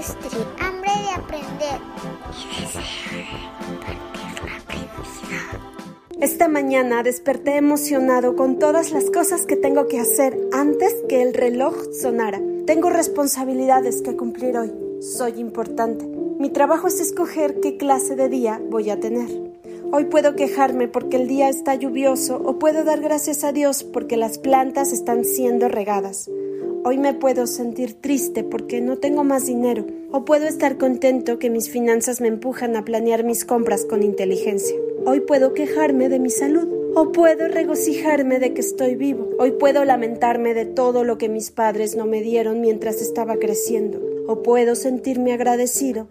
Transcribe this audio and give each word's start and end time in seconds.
Hambre 0.00 0.90
de 1.02 1.10
aprender. 1.14 1.78
Esta 6.18 6.48
mañana 6.48 7.02
desperté 7.02 7.56
emocionado 7.56 8.34
con 8.34 8.58
todas 8.58 8.92
las 8.92 9.10
cosas 9.10 9.44
que 9.44 9.56
tengo 9.56 9.88
que 9.88 10.00
hacer 10.00 10.38
antes 10.52 10.94
que 11.06 11.20
el 11.20 11.34
reloj 11.34 11.74
sonara. 11.92 12.40
Tengo 12.66 12.88
responsabilidades 12.88 14.00
que 14.00 14.16
cumplir 14.16 14.56
hoy. 14.56 14.72
Soy 15.02 15.38
importante. 15.38 16.06
Mi 16.06 16.48
trabajo 16.48 16.86
es 16.86 16.98
escoger 16.98 17.60
qué 17.60 17.76
clase 17.76 18.16
de 18.16 18.30
día 18.30 18.58
voy 18.70 18.88
a 18.88 19.00
tener. 19.00 19.28
Hoy 19.92 20.06
puedo 20.06 20.34
quejarme 20.34 20.88
porque 20.88 21.18
el 21.18 21.28
día 21.28 21.50
está 21.50 21.74
lluvioso 21.74 22.40
o 22.42 22.58
puedo 22.58 22.84
dar 22.84 23.02
gracias 23.02 23.44
a 23.44 23.52
Dios 23.52 23.82
porque 23.82 24.16
las 24.16 24.38
plantas 24.38 24.94
están 24.94 25.26
siendo 25.26 25.68
regadas. 25.68 26.30
Hoy 26.82 26.96
me 26.96 27.12
puedo 27.12 27.46
sentir 27.46 28.00
triste 28.00 28.42
porque 28.42 28.80
no 28.80 28.96
tengo 28.96 29.22
más 29.22 29.44
dinero 29.44 29.86
o 30.12 30.24
puedo 30.24 30.46
estar 30.46 30.78
contento 30.78 31.38
que 31.38 31.50
mis 31.50 31.68
finanzas 31.68 32.22
me 32.22 32.28
empujan 32.28 32.74
a 32.74 32.86
planear 32.86 33.22
mis 33.22 33.44
compras 33.44 33.84
con 33.84 34.02
inteligencia. 34.02 34.76
Hoy 35.04 35.20
puedo 35.20 35.52
quejarme 35.52 36.08
de 36.08 36.18
mi 36.18 36.30
salud 36.30 36.66
o 36.94 37.12
puedo 37.12 37.48
regocijarme 37.48 38.38
de 38.38 38.54
que 38.54 38.62
estoy 38.62 38.94
vivo. 38.94 39.28
Hoy 39.38 39.52
puedo 39.52 39.84
lamentarme 39.84 40.54
de 40.54 40.64
todo 40.64 41.04
lo 41.04 41.18
que 41.18 41.28
mis 41.28 41.50
padres 41.50 41.96
no 41.96 42.06
me 42.06 42.22
dieron 42.22 42.62
mientras 42.62 43.02
estaba 43.02 43.36
creciendo 43.36 44.00
o 44.26 44.42
puedo 44.42 44.74
sentirme 44.74 45.34
agradecido 45.34 46.08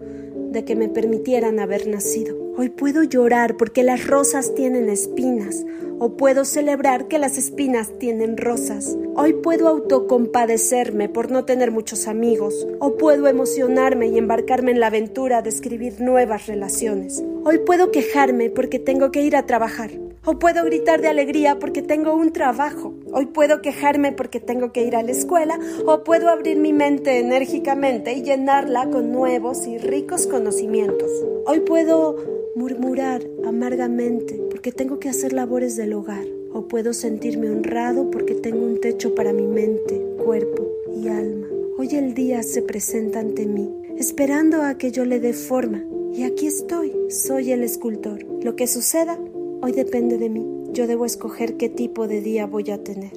de 0.52 0.66
que 0.66 0.76
me 0.76 0.88
permitieran 0.88 1.60
haber 1.60 1.88
nacido. 1.88 2.49
Hoy 2.60 2.68
puedo 2.68 3.04
llorar 3.04 3.56
porque 3.56 3.84
las 3.84 4.06
rosas 4.06 4.54
tienen 4.54 4.90
espinas, 4.90 5.66
o 5.98 6.18
puedo 6.18 6.44
celebrar 6.44 7.08
que 7.08 7.18
las 7.18 7.38
espinas 7.38 7.98
tienen 8.00 8.36
rosas. 8.36 8.98
Hoy 9.16 9.32
puedo 9.32 9.70
autocompadecerme 9.70 11.08
por 11.08 11.32
no 11.32 11.46
tener 11.46 11.72
muchos 11.72 12.06
amigos, 12.06 12.68
o 12.82 12.98
puedo 12.98 13.30
emocionarme 13.30 14.08
y 14.08 14.18
embarcarme 14.18 14.72
en 14.72 14.82
la 14.82 14.88
aventura 14.88 15.42
de 15.42 15.48
escribir 15.48 16.02
nuevas 16.02 16.48
relaciones. 16.48 17.24
Hoy 17.46 17.60
puedo 17.60 17.92
quejarme 17.92 18.50
porque 18.50 18.78
tengo 18.78 19.10
que 19.10 19.22
ir 19.22 19.38
a 19.38 19.46
trabajar, 19.46 19.92
o 20.26 20.38
puedo 20.38 20.66
gritar 20.66 21.00
de 21.00 21.08
alegría 21.08 21.60
porque 21.60 21.82
tengo 21.82 22.14
un 22.14 22.34
trabajo. 22.34 22.94
Hoy 23.14 23.28
puedo 23.28 23.62
quejarme 23.62 24.12
porque 24.12 24.42
tengo 24.42 24.74
que 24.74 24.84
ir 24.84 24.98
a 24.98 25.04
la 25.04 25.12
escuela 25.12 25.58
o 25.86 26.04
puedo 26.04 26.28
abrir 26.28 26.58
mi 26.58 26.74
mente 26.74 27.20
enérgicamente 27.20 28.12
y 28.12 28.22
llenarla 28.22 28.90
con 28.90 29.14
nuevos 29.14 29.66
y 29.66 29.78
ricos 29.78 30.28
conocimientos. 30.28 31.10
Hoy 31.46 31.62
puedo 31.62 32.39
murmurar 32.60 33.26
amargamente 33.46 34.36
porque 34.50 34.74
tengo 34.74 35.00
que 35.00 35.08
hacer 35.08 35.32
labores 35.32 35.78
del 35.78 35.94
hogar 35.94 36.26
o 36.52 36.68
puedo 36.68 36.92
sentirme 36.92 37.50
honrado 37.50 38.12
porque 38.12 38.36
tengo 38.36 38.66
un 38.66 38.82
techo 38.82 39.16
para 39.16 39.32
mi 39.32 39.48
mente, 39.48 40.06
cuerpo 40.22 40.68
y 40.94 41.08
alma. 41.08 41.48
Hoy 41.78 41.96
el 41.96 42.14
día 42.14 42.44
se 42.44 42.62
presenta 42.62 43.22
ante 43.22 43.46
mí, 43.46 43.72
esperando 43.98 44.62
a 44.62 44.78
que 44.78 44.92
yo 44.92 45.06
le 45.06 45.22
dé 45.22 45.32
forma. 45.32 45.86
Y 46.14 46.24
aquí 46.24 46.48
estoy, 46.48 46.92
soy 47.10 47.54
el 47.54 47.64
escultor. 47.64 48.26
Lo 48.44 48.58
que 48.58 48.68
suceda 48.68 49.18
hoy 49.62 49.72
depende 49.72 50.18
de 50.18 50.30
mí. 50.30 50.46
Yo 50.74 50.86
debo 50.86 51.06
escoger 51.06 51.56
qué 51.56 51.70
tipo 51.70 52.10
de 52.10 52.20
día 52.20 52.46
voy 52.46 52.72
a 52.72 52.84
tener. 52.84 53.14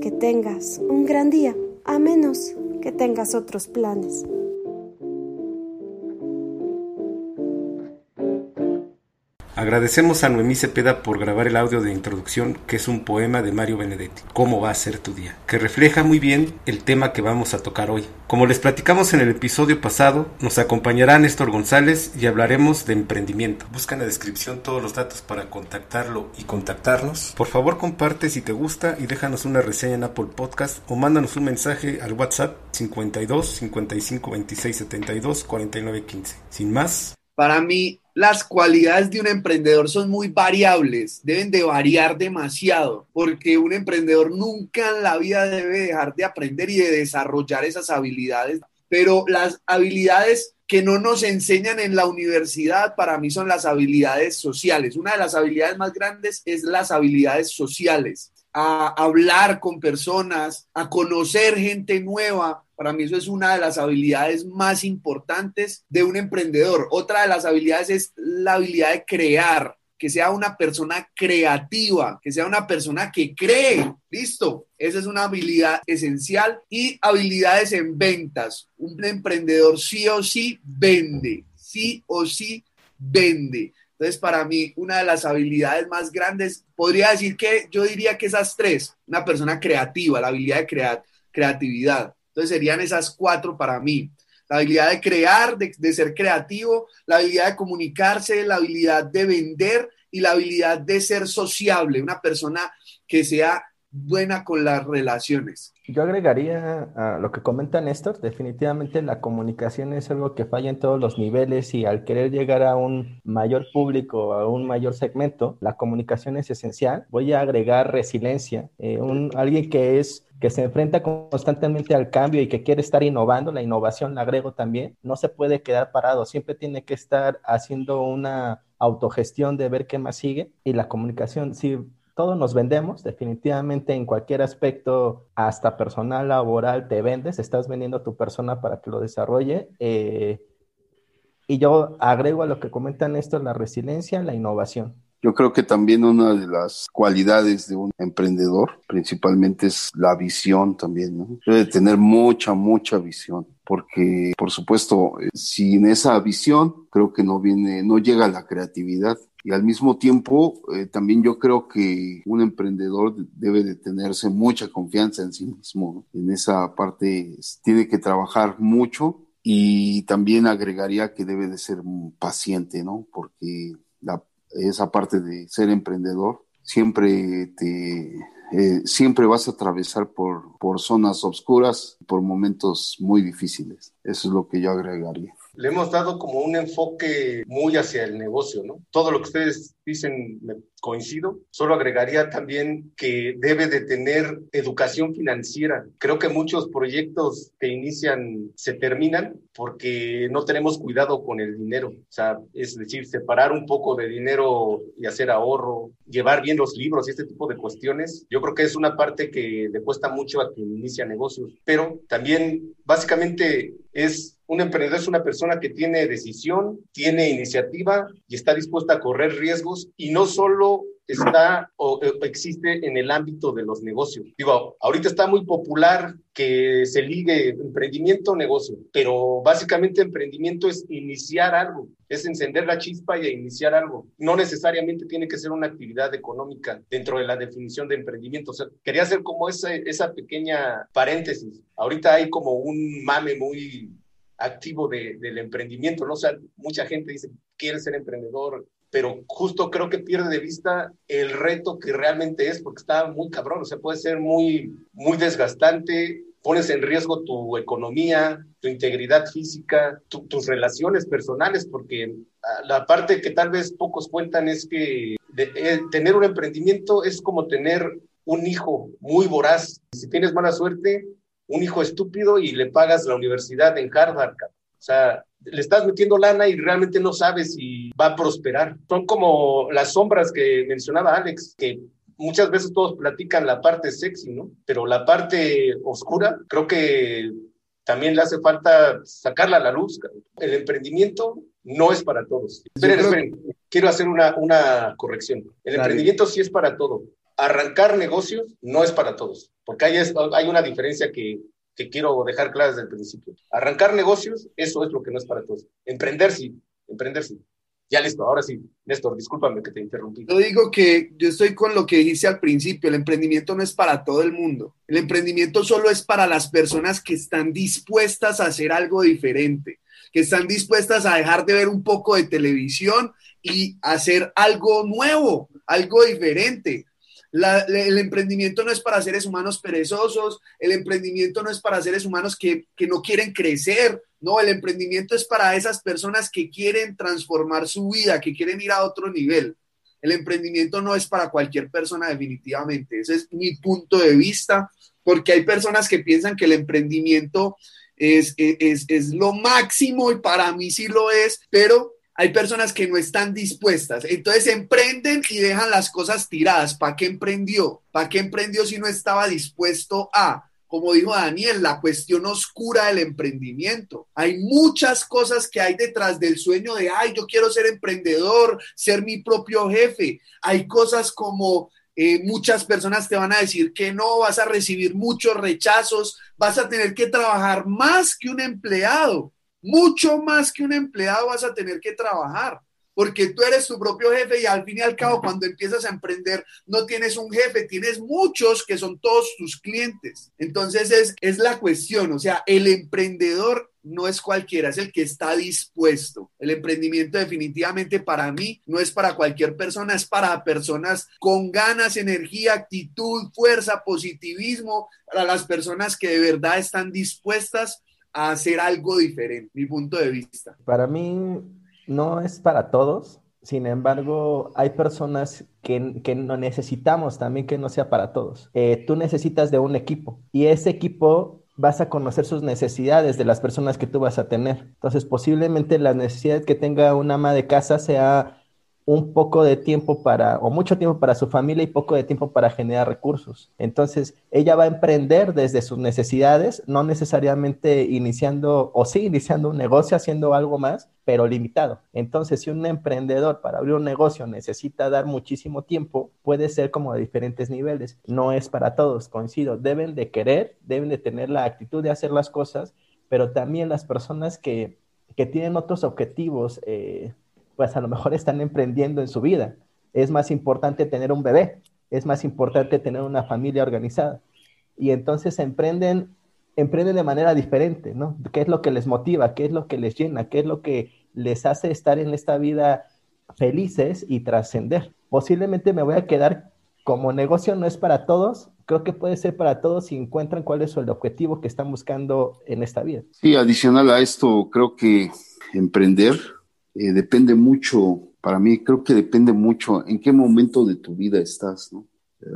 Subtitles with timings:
[0.00, 4.24] Que tengas un gran día, a menos que tengas otros planes.
[9.56, 13.52] Agradecemos a Noemí Cepeda por grabar el audio de introducción, que es un poema de
[13.52, 17.22] Mario Benedetti, ¿Cómo va a ser tu día?, que refleja muy bien el tema que
[17.22, 18.04] vamos a tocar hoy.
[18.26, 23.66] Como les platicamos en el episodio pasado, nos acompañará Néstor González y hablaremos de emprendimiento.
[23.72, 27.32] Busca en la descripción todos los datos para contactarlo y contactarnos.
[27.36, 31.36] Por favor, comparte si te gusta y déjanos una reseña en Apple Podcast o mándanos
[31.36, 36.36] un mensaje al WhatsApp 52 55 26 72 49 15.
[36.50, 37.14] Sin más.
[37.34, 43.58] Para mí, las cualidades de un emprendedor son muy variables, deben de variar demasiado, porque
[43.58, 48.60] un emprendedor nunca en la vida debe dejar de aprender y de desarrollar esas habilidades,
[48.88, 54.38] pero las habilidades que no nos enseñan en la universidad para mí son las habilidades
[54.38, 54.96] sociales.
[54.96, 60.88] Una de las habilidades más grandes es las habilidades sociales a hablar con personas, a
[60.88, 62.63] conocer gente nueva.
[62.76, 66.88] Para mí eso es una de las habilidades más importantes de un emprendedor.
[66.90, 72.32] Otra de las habilidades es la habilidad de crear, que sea una persona creativa, que
[72.32, 73.94] sea una persona que cree.
[74.10, 76.60] Listo, esa es una habilidad esencial.
[76.68, 78.68] Y habilidades en ventas.
[78.76, 82.64] Un emprendedor sí o sí vende, sí o sí
[82.98, 83.72] vende.
[83.92, 88.26] Entonces, para mí, una de las habilidades más grandes, podría decir que yo diría que
[88.26, 92.14] esas tres, una persona creativa, la habilidad de crear, creatividad.
[92.34, 94.10] Entonces, serían esas cuatro para mí.
[94.48, 99.24] La habilidad de crear, de, de ser creativo, la habilidad de comunicarse, la habilidad de
[99.24, 102.72] vender y la habilidad de ser sociable, una persona
[103.06, 103.64] que sea
[103.94, 105.72] buena con las relaciones.
[105.86, 110.80] Yo agregaría a lo que comenta Néstor, definitivamente la comunicación es algo que falla en
[110.80, 115.56] todos los niveles y al querer llegar a un mayor público, a un mayor segmento,
[115.60, 117.06] la comunicación es esencial.
[117.10, 118.98] Voy a agregar resiliencia, eh,
[119.36, 123.62] alguien que es que se enfrenta constantemente al cambio y que quiere estar innovando, la
[123.62, 128.62] innovación la agrego también, no se puede quedar parado, siempre tiene que estar haciendo una
[128.78, 131.78] autogestión de ver qué más sigue y la comunicación, si
[132.14, 138.02] todos nos vendemos, definitivamente en cualquier aspecto, hasta personal, laboral, te vendes, estás vendiendo a
[138.04, 139.68] tu persona para que lo desarrolle.
[139.80, 140.40] Eh,
[141.46, 144.94] y yo agrego a lo que comentan esto, la resiliencia, la innovación.
[145.24, 150.76] Yo creo que también una de las cualidades de un emprendedor principalmente es la visión
[150.76, 151.38] también, ¿no?
[151.46, 157.40] Debe tener mucha, mucha visión, porque por supuesto, eh, sin esa visión, creo que no
[157.40, 162.42] viene, no llega la creatividad y al mismo tiempo eh, también yo creo que un
[162.42, 166.04] emprendedor debe de tenerse mucha confianza en sí mismo.
[166.12, 171.78] En esa parte tiene que trabajar mucho y también agregaría que debe de ser
[172.18, 173.06] paciente, ¿no?
[173.10, 173.72] Porque
[174.02, 174.22] la,
[174.54, 178.16] esa parte de ser emprendedor siempre te
[178.52, 183.94] eh, siempre vas a atravesar por, por zonas oscuras por momentos muy difíciles.
[184.04, 188.18] Eso es lo que yo agregaría le hemos dado como un enfoque muy hacia el
[188.18, 188.82] negocio, ¿no?
[188.90, 190.54] Todo lo que ustedes dicen me
[190.84, 195.86] coincido, solo agregaría también que debe de tener educación financiera.
[195.96, 201.88] Creo que muchos proyectos que inician se terminan porque no tenemos cuidado con el dinero,
[201.88, 206.76] o sea, es decir, separar un poco de dinero y hacer ahorro, llevar bien los
[206.76, 208.26] libros y este tipo de cuestiones.
[208.28, 211.98] Yo creo que es una parte que le cuesta mucho a quien inicia negocios, pero
[212.08, 218.54] también básicamente es un emprendedor es una persona que tiene decisión, tiene iniciativa y está
[218.54, 223.82] dispuesta a correr riesgos y no solo está o existe en el ámbito de los
[223.82, 224.26] negocios.
[224.38, 231.54] Digo, ahorita está muy popular que se ligue emprendimiento negocio, pero básicamente emprendimiento es iniciar
[231.54, 234.06] algo, es encender la chispa y iniciar algo.
[234.18, 238.52] No necesariamente tiene que ser una actividad económica dentro de la definición de emprendimiento.
[238.52, 241.60] O quería hacer como esa, esa pequeña paréntesis.
[241.76, 243.90] Ahorita hay como un mame muy
[244.38, 246.14] activo de, del emprendimiento, ¿no?
[246.14, 250.92] O sea, mucha gente dice, quiere ser emprendedor, pero justo creo que pierde de vista
[251.08, 255.16] el reto que realmente es, porque está muy cabrón, o sea, puede ser muy, muy
[255.16, 262.86] desgastante, pones en riesgo tu economía, tu integridad física, tus relaciones personales, porque ah, la
[262.86, 267.98] parte que tal vez pocos cuentan es que eh, tener un emprendimiento es como tener
[268.26, 269.80] un hijo muy voraz.
[269.92, 271.06] Si tienes mala suerte,
[271.46, 274.34] un hijo estúpido y le pagas la universidad en Harvard.
[274.42, 278.76] O sea, le estás metiendo lana y realmente no sabes si va a prosperar.
[278.88, 281.80] Son como las sombras que mencionaba Alex, que
[282.16, 284.50] muchas veces todos platican la parte sexy, ¿no?
[284.64, 287.30] Pero la parte oscura, creo que
[287.84, 290.00] también le hace falta sacarla a la luz.
[290.36, 292.64] El emprendimiento no es para todos.
[292.74, 295.44] Esperen, esperen, quiero hacer una, una corrección.
[295.62, 297.02] El emprendimiento sí es para todo.
[297.36, 301.40] Arrancar negocios no es para todos, porque hay, hay una diferencia que
[301.76, 303.34] que quiero dejar clara desde el principio.
[303.50, 305.66] Arrancar negocios, eso es lo que no es para todos.
[305.84, 306.54] Emprender sí,
[306.88, 307.40] emprender sí.
[307.90, 310.24] Ya listo, ahora sí, Néstor, discúlpame que te interrumpí.
[310.26, 313.74] Yo digo que yo estoy con lo que dijiste al principio, el emprendimiento no es
[313.74, 314.74] para todo el mundo.
[314.88, 319.80] El emprendimiento solo es para las personas que están dispuestas a hacer algo diferente,
[320.12, 325.50] que están dispuestas a dejar de ver un poco de televisión y hacer algo nuevo,
[325.66, 326.86] algo diferente
[327.34, 332.36] el emprendimiento no es para seres humanos perezosos, el emprendimiento no es para seres humanos
[332.36, 337.66] que, que no quieren crecer, no, el emprendimiento es para esas personas que quieren transformar
[337.66, 339.56] su vida, que quieren ir a otro nivel.
[340.00, 344.70] El emprendimiento no es para cualquier persona definitivamente, ese es mi punto de vista,
[345.02, 347.56] porque hay personas que piensan que el emprendimiento
[347.96, 352.86] es, es, es lo máximo y para mí sí lo es, pero hay personas que
[352.86, 354.04] no están dispuestas.
[354.04, 356.74] Entonces emprenden y dejan las cosas tiradas.
[356.74, 357.82] ¿Para qué emprendió?
[357.90, 360.48] ¿Para qué emprendió si no estaba dispuesto a?
[360.66, 364.08] Como dijo Daniel, la cuestión oscura del emprendimiento.
[364.14, 369.02] Hay muchas cosas que hay detrás del sueño de, ay, yo quiero ser emprendedor, ser
[369.04, 370.20] mi propio jefe.
[370.42, 374.94] Hay cosas como eh, muchas personas te van a decir que no, vas a recibir
[374.94, 379.32] muchos rechazos, vas a tener que trabajar más que un empleado
[379.64, 382.60] mucho más que un empleado vas a tener que trabajar,
[382.92, 385.88] porque tú eres tu propio jefe y al fin y al cabo cuando empiezas a
[385.88, 390.30] emprender no tienes un jefe, tienes muchos que son todos tus clientes.
[390.38, 395.02] Entonces es, es la cuestión, o sea, el emprendedor no es cualquiera, es el que
[395.02, 396.30] está dispuesto.
[396.38, 401.96] El emprendimiento definitivamente para mí no es para cualquier persona, es para personas con ganas,
[401.96, 407.83] energía, actitud, fuerza, positivismo, para las personas que de verdad están dispuestas
[408.14, 410.56] hacer algo diferente, mi punto de vista.
[410.64, 411.40] Para mí
[411.86, 417.68] no es para todos, sin embargo, hay personas que, que no necesitamos también que no
[417.68, 418.50] sea para todos.
[418.54, 423.24] Eh, tú necesitas de un equipo y ese equipo vas a conocer sus necesidades de
[423.24, 424.68] las personas que tú vas a tener.
[424.74, 428.43] Entonces, posiblemente la necesidad que tenga una ama de casa sea
[428.86, 432.32] un poco de tiempo para, o mucho tiempo para su familia y poco de tiempo
[432.32, 433.50] para generar recursos.
[433.56, 439.56] Entonces, ella va a emprender desde sus necesidades, no necesariamente iniciando, o sí iniciando un
[439.56, 441.80] negocio, haciendo algo más, pero limitado.
[441.94, 446.92] Entonces, si un emprendedor para abrir un negocio necesita dar muchísimo tiempo, puede ser como
[446.92, 447.98] de diferentes niveles.
[448.06, 449.56] No es para todos, coincido.
[449.56, 452.74] Deben de querer, deben de tener la actitud de hacer las cosas,
[453.08, 454.78] pero también las personas que,
[455.16, 457.14] que tienen otros objetivos, eh,
[457.56, 459.56] pues a lo mejor están emprendiendo en su vida.
[459.92, 464.20] Es más importante tener un bebé, es más importante tener una familia organizada.
[464.76, 466.14] Y entonces emprenden,
[466.56, 468.16] emprenden de manera diferente, ¿no?
[468.32, 469.34] ¿Qué es lo que les motiva?
[469.34, 470.28] ¿Qué es lo que les llena?
[470.28, 472.86] ¿Qué es lo que les hace estar en esta vida
[473.36, 474.94] felices y trascender?
[475.08, 479.36] Posiblemente me voy a quedar como negocio no es para todos, creo que puede ser
[479.36, 483.02] para todos si encuentran cuál es el objetivo que están buscando en esta vida.
[483.10, 485.10] Sí, adicional a esto, creo que
[485.54, 486.14] emprender
[486.74, 491.18] eh, depende mucho, para mí creo que depende mucho en qué momento de tu vida
[491.20, 491.86] estás, ¿no?
[492.20, 492.26] Eh,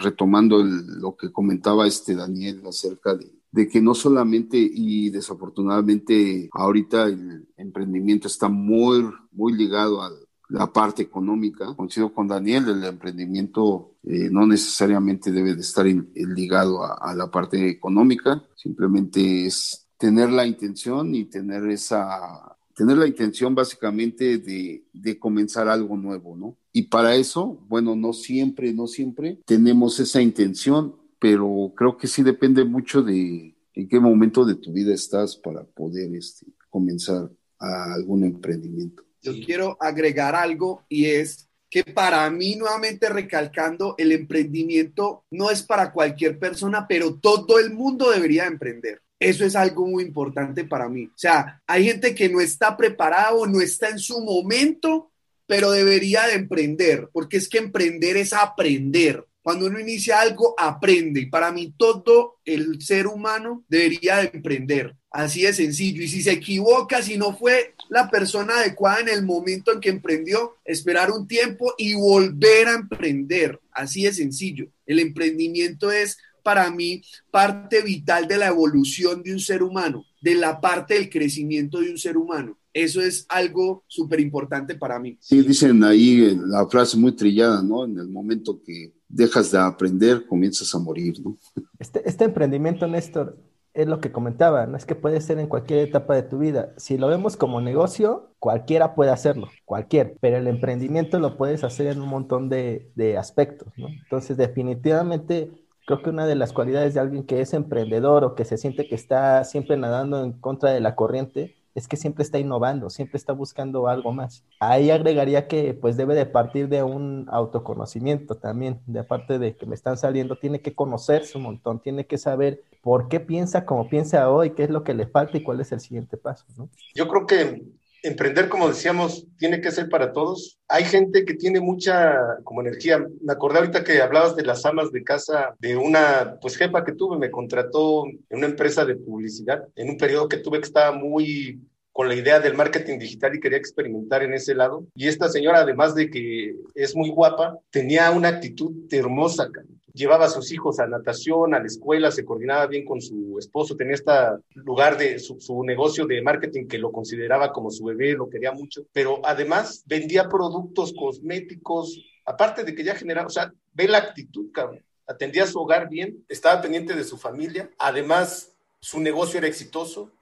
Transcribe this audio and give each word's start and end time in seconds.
retomando 0.00 0.62
lo 0.62 1.16
que 1.16 1.30
comentaba 1.30 1.86
este 1.86 2.14
Daniel 2.14 2.62
acerca 2.66 3.14
de, 3.14 3.30
de 3.50 3.68
que 3.68 3.80
no 3.80 3.94
solamente 3.94 4.58
y 4.58 5.10
desafortunadamente 5.10 6.48
ahorita 6.52 7.06
el 7.06 7.46
emprendimiento 7.56 8.26
está 8.26 8.48
muy, 8.48 9.08
muy 9.32 9.54
ligado 9.54 10.02
a 10.02 10.10
la 10.48 10.72
parte 10.72 11.02
económica. 11.02 11.74
Coincido 11.76 12.12
con 12.12 12.28
Daniel, 12.28 12.68
el 12.68 12.84
emprendimiento 12.84 13.94
eh, 14.04 14.28
no 14.30 14.46
necesariamente 14.46 15.30
debe 15.30 15.54
de 15.54 15.60
estar 15.60 15.86
ligado 15.86 16.82
a, 16.84 17.14
la 17.14 17.30
parte 17.30 17.68
económica, 17.68 18.42
simplemente 18.54 19.46
es 19.46 19.86
tener 19.96 20.30
la 20.30 20.46
intención 20.46 21.14
y 21.14 21.24
tener 21.24 21.68
esa, 21.68 22.56
tener 22.78 22.96
la 22.96 23.08
intención 23.08 23.56
básicamente 23.56 24.38
de, 24.38 25.18
comenzar 25.18 25.68
algo 25.68 25.96
nuevo, 25.96 26.36
¿no? 26.36 26.56
Y 26.72 26.82
para 26.82 27.16
eso, 27.16 27.58
bueno, 27.66 27.96
no 27.96 28.12
siempre, 28.12 28.72
no 28.72 28.86
siempre 28.86 29.40
tenemos 29.44 29.98
esa 29.98 30.22
intención, 30.22 30.94
pero 31.18 31.72
creo 31.76 31.96
que 31.96 32.06
sí 32.06 32.22
depende 32.22 32.64
mucho 32.64 33.02
de 33.02 33.56
en 33.74 33.88
qué 33.88 33.98
momento 33.98 34.44
de 34.44 34.54
tu 34.54 34.72
vida 34.72 34.94
estás 34.94 35.34
para 35.36 35.64
poder 35.64 36.14
este, 36.14 36.46
comenzar 36.70 37.28
algún 37.58 38.22
emprendimiento. 38.22 39.02
Yo 39.22 39.32
quiero 39.44 39.76
agregar 39.80 40.36
algo 40.36 40.84
y 40.88 41.06
es 41.06 41.48
que 41.68 41.82
para 41.82 42.30
mí, 42.30 42.54
nuevamente 42.54 43.08
recalcando, 43.08 43.96
el 43.98 44.12
emprendimiento 44.12 45.24
no 45.32 45.50
es 45.50 45.64
para 45.64 45.92
cualquier 45.92 46.38
persona, 46.38 46.86
pero 46.88 47.16
todo 47.16 47.58
el 47.58 47.72
mundo 47.72 48.10
debería 48.12 48.46
emprender. 48.46 49.02
Eso 49.18 49.44
es 49.44 49.56
algo 49.56 49.86
muy 49.86 50.04
importante 50.04 50.64
para 50.64 50.88
mí. 50.88 51.06
O 51.06 51.18
sea, 51.18 51.60
hay 51.66 51.84
gente 51.84 52.14
que 52.14 52.28
no 52.28 52.40
está 52.40 52.76
preparado, 52.76 53.46
no 53.46 53.60
está 53.60 53.88
en 53.88 53.98
su 53.98 54.20
momento, 54.20 55.10
pero 55.46 55.70
debería 55.70 56.26
de 56.26 56.34
emprender, 56.34 57.08
porque 57.12 57.38
es 57.38 57.48
que 57.48 57.58
emprender 57.58 58.16
es 58.16 58.32
aprender. 58.32 59.24
Cuando 59.42 59.66
uno 59.66 59.80
inicia 59.80 60.20
algo, 60.20 60.54
aprende. 60.58 61.20
Y 61.20 61.26
para 61.26 61.50
mí 61.50 61.72
todo 61.76 62.36
el 62.44 62.82
ser 62.82 63.06
humano 63.06 63.64
debería 63.66 64.18
de 64.18 64.30
emprender. 64.34 64.94
Así 65.10 65.40
de 65.40 65.54
sencillo. 65.54 66.02
Y 66.02 66.08
si 66.08 66.22
se 66.22 66.32
equivoca, 66.32 67.00
si 67.00 67.16
no 67.16 67.34
fue 67.34 67.74
la 67.88 68.10
persona 68.10 68.58
adecuada 68.58 69.00
en 69.00 69.08
el 69.08 69.24
momento 69.24 69.72
en 69.72 69.80
que 69.80 69.88
emprendió, 69.88 70.56
esperar 70.66 71.10
un 71.10 71.26
tiempo 71.26 71.72
y 71.78 71.94
volver 71.94 72.68
a 72.68 72.74
emprender. 72.74 73.58
Así 73.72 74.02
de 74.02 74.12
sencillo. 74.12 74.68
El 74.84 74.98
emprendimiento 74.98 75.90
es 75.90 76.18
para 76.48 76.70
mí 76.70 77.02
parte 77.30 77.82
vital 77.82 78.26
de 78.26 78.38
la 78.38 78.46
evolución 78.46 79.22
de 79.22 79.34
un 79.34 79.38
ser 79.38 79.62
humano, 79.62 80.06
de 80.22 80.34
la 80.34 80.58
parte 80.58 80.94
del 80.94 81.10
crecimiento 81.10 81.78
de 81.78 81.90
un 81.90 81.98
ser 81.98 82.16
humano. 82.16 82.56
Eso 82.72 83.02
es 83.02 83.26
algo 83.28 83.84
súper 83.86 84.18
importante 84.18 84.74
para 84.74 84.98
mí. 84.98 85.18
Sí, 85.20 85.42
dicen 85.42 85.84
ahí 85.84 86.34
la 86.46 86.66
frase 86.66 86.96
muy 86.96 87.12
trillada, 87.12 87.62
¿no? 87.62 87.84
En 87.84 87.98
el 87.98 88.08
momento 88.08 88.62
que 88.64 88.94
dejas 89.06 89.50
de 89.50 89.58
aprender, 89.58 90.26
comienzas 90.26 90.74
a 90.74 90.78
morir, 90.78 91.20
¿no? 91.22 91.36
Este, 91.78 92.00
este 92.08 92.24
emprendimiento, 92.24 92.86
Néstor, 92.86 93.36
es 93.74 93.86
lo 93.86 94.00
que 94.00 94.10
comentaba, 94.10 94.66
no 94.66 94.78
es 94.78 94.86
que 94.86 94.94
puede 94.94 95.20
ser 95.20 95.38
en 95.38 95.48
cualquier 95.48 95.80
etapa 95.80 96.14
de 96.14 96.22
tu 96.22 96.38
vida. 96.38 96.72
Si 96.78 96.96
lo 96.96 97.08
vemos 97.08 97.36
como 97.36 97.60
negocio, 97.60 98.32
cualquiera 98.38 98.94
puede 98.94 99.10
hacerlo, 99.10 99.50
cualquier, 99.66 100.16
pero 100.22 100.38
el 100.38 100.46
emprendimiento 100.46 101.18
lo 101.18 101.36
puedes 101.36 101.62
hacer 101.62 101.88
en 101.88 102.00
un 102.00 102.08
montón 102.08 102.48
de, 102.48 102.90
de 102.94 103.18
aspectos, 103.18 103.68
¿no? 103.76 103.88
Entonces, 103.88 104.38
definitivamente, 104.38 105.50
creo 105.88 106.02
que 106.02 106.10
una 106.10 106.26
de 106.26 106.34
las 106.34 106.52
cualidades 106.52 106.92
de 106.92 107.00
alguien 107.00 107.24
que 107.24 107.40
es 107.40 107.54
emprendedor 107.54 108.22
o 108.22 108.34
que 108.34 108.44
se 108.44 108.58
siente 108.58 108.86
que 108.86 108.94
está 108.94 109.42
siempre 109.44 109.78
nadando 109.78 110.22
en 110.22 110.32
contra 110.32 110.70
de 110.70 110.80
la 110.80 110.94
corriente 110.94 111.56
es 111.74 111.88
que 111.88 111.96
siempre 111.96 112.24
está 112.24 112.38
innovando, 112.38 112.90
siempre 112.90 113.16
está 113.16 113.32
buscando 113.32 113.88
algo 113.88 114.12
más. 114.12 114.44
Ahí 114.60 114.90
agregaría 114.90 115.48
que 115.48 115.72
pues 115.72 115.96
debe 115.96 116.14
de 116.14 116.26
partir 116.26 116.68
de 116.68 116.82
un 116.82 117.26
autoconocimiento 117.30 118.34
también, 118.34 118.82
de 118.84 118.98
aparte 118.98 119.38
de 119.38 119.56
que 119.56 119.64
me 119.64 119.74
están 119.74 119.96
saliendo, 119.96 120.36
tiene 120.36 120.60
que 120.60 120.74
conocerse 120.74 121.38
un 121.38 121.44
montón, 121.44 121.80
tiene 121.80 122.06
que 122.06 122.18
saber 122.18 122.64
por 122.82 123.08
qué 123.08 123.18
piensa 123.18 123.64
como 123.64 123.88
piensa 123.88 124.30
hoy, 124.30 124.50
qué 124.50 124.64
es 124.64 124.70
lo 124.70 124.84
que 124.84 124.92
le 124.92 125.06
falta 125.06 125.38
y 125.38 125.42
cuál 125.42 125.60
es 125.62 125.72
el 125.72 125.80
siguiente 125.80 126.18
paso. 126.18 126.44
¿no? 126.58 126.68
Yo 126.94 127.08
creo 127.08 127.26
que 127.26 127.62
emprender, 128.02 128.48
como 128.48 128.68
decíamos, 128.68 129.26
tiene 129.38 129.60
que 129.60 129.70
ser 129.70 129.88
para 129.88 130.12
todos. 130.12 130.58
Hay 130.68 130.84
gente 130.84 131.24
que 131.24 131.34
tiene 131.34 131.60
mucha 131.60 132.16
como 132.44 132.60
energía. 132.60 132.98
Me 133.22 133.32
acordé 133.32 133.58
ahorita 133.58 133.84
que 133.84 134.00
hablabas 134.00 134.36
de 134.36 134.44
las 134.44 134.64
amas 134.66 134.92
de 134.92 135.04
casa 135.04 135.54
de 135.58 135.76
una 135.76 136.38
pues 136.40 136.56
jefa 136.56 136.84
que 136.84 136.92
tuve, 136.92 137.18
me 137.18 137.30
contrató 137.30 138.06
en 138.06 138.38
una 138.38 138.46
empresa 138.46 138.84
de 138.84 138.96
publicidad 138.96 139.64
en 139.76 139.90
un 139.90 139.98
periodo 139.98 140.28
que 140.28 140.38
tuve 140.38 140.60
que 140.60 140.66
estaba 140.66 140.92
muy 140.92 141.60
con 141.92 142.08
la 142.08 142.14
idea 142.14 142.38
del 142.38 142.54
marketing 142.54 142.96
digital 143.00 143.34
y 143.34 143.40
quería 143.40 143.58
experimentar 143.58 144.22
en 144.22 144.32
ese 144.32 144.54
lado. 144.54 144.86
Y 144.94 145.08
esta 145.08 145.28
señora, 145.28 145.62
además 145.62 145.96
de 145.96 146.08
que 146.08 146.54
es 146.76 146.94
muy 146.94 147.10
guapa, 147.10 147.58
tenía 147.70 148.12
una 148.12 148.28
actitud 148.28 148.72
hermosa 148.88 149.50
llevaba 149.98 150.26
a 150.26 150.30
sus 150.30 150.52
hijos 150.52 150.78
a 150.78 150.86
natación, 150.86 151.54
a 151.54 151.58
la 151.58 151.66
escuela, 151.66 152.10
se 152.10 152.24
coordinaba 152.24 152.66
bien 152.66 152.86
con 152.86 153.02
su 153.02 153.36
esposo, 153.38 153.76
tenía 153.76 153.94
este 153.94 154.12
lugar 154.54 154.96
de 154.96 155.18
su, 155.18 155.36
negocio 155.64 156.06
de 156.06 156.22
marketing 156.22 156.66
que 156.68 156.78
lo 156.78 156.92
consideraba 156.92 157.52
como 157.52 157.70
su 157.70 157.84
bebé, 157.84 158.12
lo 158.12 158.30
quería 158.30 158.52
mucho, 158.52 158.86
pero 158.92 159.20
además 159.24 159.82
vendía 159.86 160.28
productos 160.28 160.94
cosméticos, 160.98 162.00
aparte 162.24 162.62
de 162.62 162.74
que 162.74 162.84
ya 162.84 162.94
generaba, 162.94 163.26
o 163.26 163.30
sea, 163.30 163.52
ve 163.74 163.88
la 163.88 163.98
actitud, 163.98 164.50
cabrón. 164.52 164.82
Atendía 165.06 165.46
su 165.46 165.58
hogar 165.58 165.88
bien, 165.88 166.24
estaba 166.28 166.60
pendiente 166.60 166.94
de 166.94 167.02
su 167.02 167.16
familia, 167.16 167.70
además 167.78 168.54
su 168.78 169.00
negocio 169.00 169.38
era 169.38 169.48
exitoso, 169.48 170.12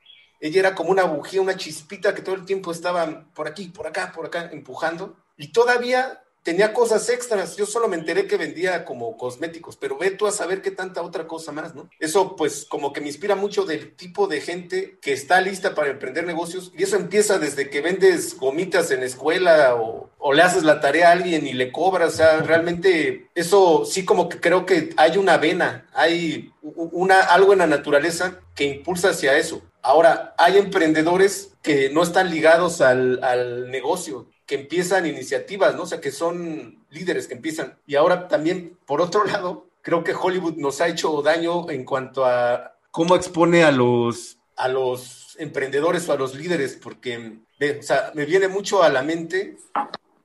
ella 0.40 0.61
era 0.61 0.75
como 0.75 0.90
una 0.90 1.04
bujía, 1.04 1.40
una 1.40 1.56
chispita 1.56 2.14
que 2.14 2.23
todo 2.23 2.35
el 2.35 2.45
tiempo 2.45 2.71
estaba 2.71 3.26
por 3.35 3.49
aquí, 3.49 3.68
por 3.68 3.87
acá, 3.87 4.12
por 4.14 4.26
acá, 4.26 4.50
empujando. 4.52 5.16
Y 5.37 5.50
todavía 5.50 6.23
tenía 6.46 6.72
cosas 6.72 7.08
extras. 7.08 7.56
Yo 7.56 7.66
solo 7.66 7.88
me 7.88 7.96
enteré 7.96 8.28
que 8.28 8.36
vendía 8.36 8.84
como 8.84 9.16
cosméticos, 9.16 9.76
pero 9.76 9.98
ve 9.98 10.12
tú 10.12 10.28
a 10.28 10.30
saber 10.30 10.62
qué 10.62 10.70
tanta 10.70 11.02
otra 11.02 11.26
cosa 11.26 11.50
más, 11.50 11.74
¿no? 11.74 11.90
Eso 11.98 12.36
pues 12.36 12.64
como 12.64 12.92
que 12.92 13.00
me 13.00 13.08
inspira 13.08 13.34
mucho 13.34 13.64
del 13.64 13.96
tipo 13.96 14.28
de 14.28 14.40
gente 14.40 14.96
que 15.02 15.12
está 15.12 15.40
lista 15.40 15.74
para 15.74 15.90
emprender 15.90 16.24
negocios 16.24 16.70
y 16.78 16.84
eso 16.84 16.94
empieza 16.94 17.40
desde 17.40 17.68
que 17.68 17.80
vendes 17.80 18.38
gomitas 18.38 18.92
en 18.92 19.02
escuela 19.02 19.74
o, 19.74 20.08
o 20.18 20.32
le 20.32 20.42
haces 20.42 20.62
la 20.62 20.80
tarea 20.80 21.08
a 21.08 21.12
alguien 21.12 21.48
y 21.48 21.52
le 21.52 21.72
cobras, 21.72 22.14
o 22.14 22.16
sea, 22.16 22.38
realmente 22.38 23.28
eso 23.34 23.84
sí 23.84 24.04
como 24.04 24.28
que 24.28 24.38
creo 24.38 24.66
que 24.66 24.90
hay 24.96 25.16
una 25.16 25.38
vena, 25.38 25.88
hay 25.94 26.52
una, 26.62 27.22
algo 27.22 27.54
en 27.54 27.58
la 27.58 27.66
naturaleza 27.66 28.38
que 28.54 28.64
impulsa 28.64 29.10
hacia 29.10 29.36
eso. 29.36 29.62
Ahora, 29.82 30.34
hay 30.38 30.58
emprendedores 30.58 31.54
que 31.62 31.90
no 31.90 32.04
están 32.04 32.30
ligados 32.30 32.80
al, 32.80 33.22
al 33.24 33.70
negocio, 33.70 34.28
que 34.46 34.54
empiezan 34.54 35.06
iniciativas, 35.06 35.74
¿no? 35.74 35.82
O 35.82 35.86
sea, 35.86 36.00
que 36.00 36.12
son 36.12 36.84
líderes 36.90 37.26
que 37.26 37.34
empiezan. 37.34 37.78
Y 37.86 37.96
ahora 37.96 38.28
también, 38.28 38.78
por 38.86 39.00
otro 39.00 39.24
lado, 39.32 39.66
creo 39.82 40.04
que 40.04 40.14
Hollywood 40.14 40.56
nos 40.56 40.80
ha 40.80 40.88
hecho 40.88 41.20
daño 41.22 41.68
en 41.70 41.84
cuanto 41.84 42.24
a 42.24 42.76
cómo 42.90 43.16
expone 43.16 43.64
a 43.64 43.72
los, 43.72 44.38
a 44.56 44.68
los 44.68 45.36
emprendedores 45.38 46.08
o 46.08 46.12
a 46.12 46.16
los 46.16 46.34
líderes, 46.34 46.78
porque, 46.80 47.38
o 47.60 47.82
sea, 47.82 48.12
me 48.14 48.24
viene 48.24 48.48
mucho 48.48 48.82
a 48.82 48.88
la 48.88 49.02
mente 49.02 49.58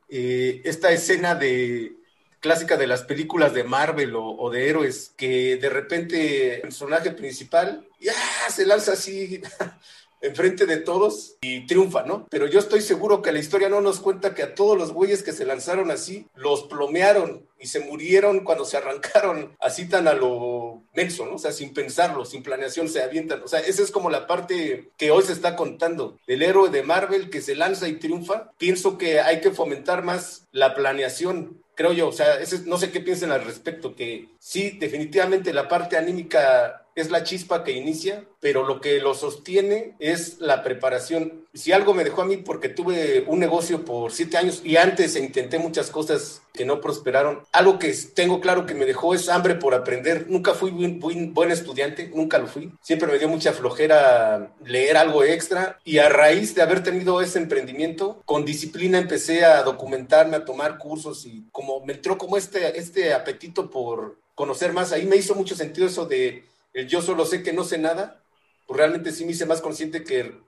eh, 0.07 0.61
esta 0.63 0.91
escena 0.91 1.35
de 1.35 1.97
clásica 2.39 2.77
de 2.77 2.87
las 2.87 3.03
películas 3.03 3.53
de 3.53 3.63
Marvel 3.63 4.15
o, 4.15 4.25
o, 4.25 4.49
de 4.49 4.69
héroes, 4.69 5.13
que 5.15 5.57
de 5.57 5.69
repente 5.69 6.55
el 6.55 6.61
personaje 6.61 7.11
principal 7.11 7.87
ya 7.99 8.13
se 8.49 8.65
lanza 8.65 8.93
así 8.93 9.41
enfrente 10.21 10.65
de 10.65 10.77
todos 10.77 11.37
y 11.41 11.65
triunfa, 11.65 12.03
¿no? 12.03 12.27
Pero 12.29 12.47
yo 12.47 12.59
estoy 12.59 12.81
seguro 12.81 13.21
que 13.21 13.31
la 13.31 13.39
historia 13.39 13.69
no 13.69 13.81
nos 13.81 13.99
cuenta 13.99 14.33
que 14.33 14.43
a 14.43 14.55
todos 14.55 14.77
los 14.77 14.93
güeyes 14.93 15.23
que 15.23 15.31
se 15.31 15.45
lanzaron 15.45 15.91
así, 15.91 16.27
los 16.35 16.63
plomearon 16.63 17.47
y 17.59 17.67
se 17.67 17.79
murieron 17.79 18.43
cuando 18.43 18.65
se 18.65 18.77
arrancaron 18.77 19.55
así 19.59 19.87
tan 19.87 20.07
a 20.07 20.13
lo 20.13 20.83
menso, 20.93 21.25
¿no? 21.25 21.35
O 21.35 21.39
sea, 21.39 21.51
sin 21.51 21.73
pensarlo, 21.73 22.25
sin 22.25 22.43
planeación, 22.43 22.89
se 22.89 23.01
avientan. 23.03 23.41
O 23.43 23.47
sea, 23.47 23.59
esa 23.59 23.83
es 23.83 23.91
como 23.91 24.09
la 24.09 24.27
parte 24.27 24.91
que 24.97 25.11
hoy 25.11 25.23
se 25.23 25.33
está 25.33 25.55
contando. 25.55 26.17
El 26.27 26.41
héroe 26.41 26.69
de 26.69 26.83
Marvel 26.83 27.29
que 27.29 27.41
se 27.41 27.55
lanza 27.55 27.87
y 27.87 27.99
triunfa. 27.99 28.51
Pienso 28.57 28.97
que 28.97 29.19
hay 29.19 29.41
que 29.41 29.51
fomentar 29.51 30.03
más 30.03 30.47
la 30.51 30.73
planeación, 30.75 31.61
creo 31.75 31.93
yo. 31.93 32.07
O 32.07 32.13
sea, 32.13 32.39
ese, 32.39 32.61
no 32.65 32.77
sé 32.77 32.91
qué 32.91 32.99
piensen 32.99 33.31
al 33.31 33.43
respecto, 33.43 33.95
que 33.95 34.29
sí, 34.39 34.71
definitivamente 34.79 35.53
la 35.53 35.67
parte 35.67 35.97
anímica 35.97 36.80
es 36.95 37.09
la 37.09 37.23
chispa 37.23 37.63
que 37.63 37.71
inicia, 37.71 38.25
pero 38.39 38.65
lo 38.65 38.81
que 38.81 38.99
lo 38.99 39.13
sostiene 39.13 39.95
es 39.99 40.39
la 40.39 40.63
preparación. 40.63 41.45
Si 41.53 41.71
algo 41.71 41.93
me 41.93 42.03
dejó 42.03 42.21
a 42.21 42.25
mí, 42.25 42.37
porque 42.37 42.69
tuve 42.69 43.25
un 43.27 43.39
negocio 43.39 43.85
por 43.85 44.11
siete 44.11 44.37
años 44.37 44.61
y 44.63 44.77
antes 44.77 45.15
intenté 45.15 45.59
muchas 45.59 45.89
cosas 45.89 46.41
que 46.53 46.65
no 46.65 46.81
prosperaron, 46.81 47.43
algo 47.51 47.79
que 47.79 47.93
tengo 48.13 48.41
claro 48.41 48.65
que 48.65 48.73
me 48.73 48.85
dejó 48.85 49.13
es 49.13 49.29
hambre 49.29 49.55
por 49.55 49.73
aprender. 49.73 50.25
Nunca 50.29 50.53
fui 50.53 50.71
buen, 50.71 51.33
buen 51.33 51.51
estudiante, 51.51 52.11
nunca 52.13 52.37
lo 52.37 52.47
fui. 52.47 52.71
Siempre 52.81 53.07
me 53.07 53.19
dio 53.19 53.29
mucha 53.29 53.53
flojera 53.53 54.53
leer 54.65 54.97
algo 54.97 55.23
extra 55.23 55.79
y 55.85 55.99
a 55.99 56.09
raíz 56.09 56.55
de 56.55 56.61
haber 56.61 56.83
tenido 56.83 57.21
ese 57.21 57.39
emprendimiento, 57.39 58.21
con 58.25 58.45
disciplina 58.45 58.97
empecé 58.97 59.45
a 59.45 59.63
documentarme, 59.63 60.37
a 60.37 60.45
tomar 60.45 60.77
cursos 60.77 61.25
y 61.25 61.45
como 61.51 61.85
me 61.85 61.93
entró 61.93 62.17
como 62.17 62.37
este, 62.37 62.77
este 62.77 63.13
apetito 63.13 63.69
por 63.69 64.17
conocer 64.35 64.73
más. 64.73 64.91
Ahí 64.91 65.05
me 65.05 65.17
hizo 65.17 65.35
mucho 65.35 65.55
sentido 65.55 65.87
eso 65.87 66.05
de 66.05 66.43
el 66.73 66.87
yo 66.87 67.01
solo 67.01 67.25
sé 67.25 67.43
que 67.43 67.53
no 67.53 67.63
sé 67.63 67.77
nada, 67.77 68.23
pues 68.67 68.77
realmente 68.77 69.11
sí 69.11 69.25
me 69.25 69.31
hice 69.31 69.45
más 69.45 69.61
consciente 69.61 70.03
que 70.03 70.39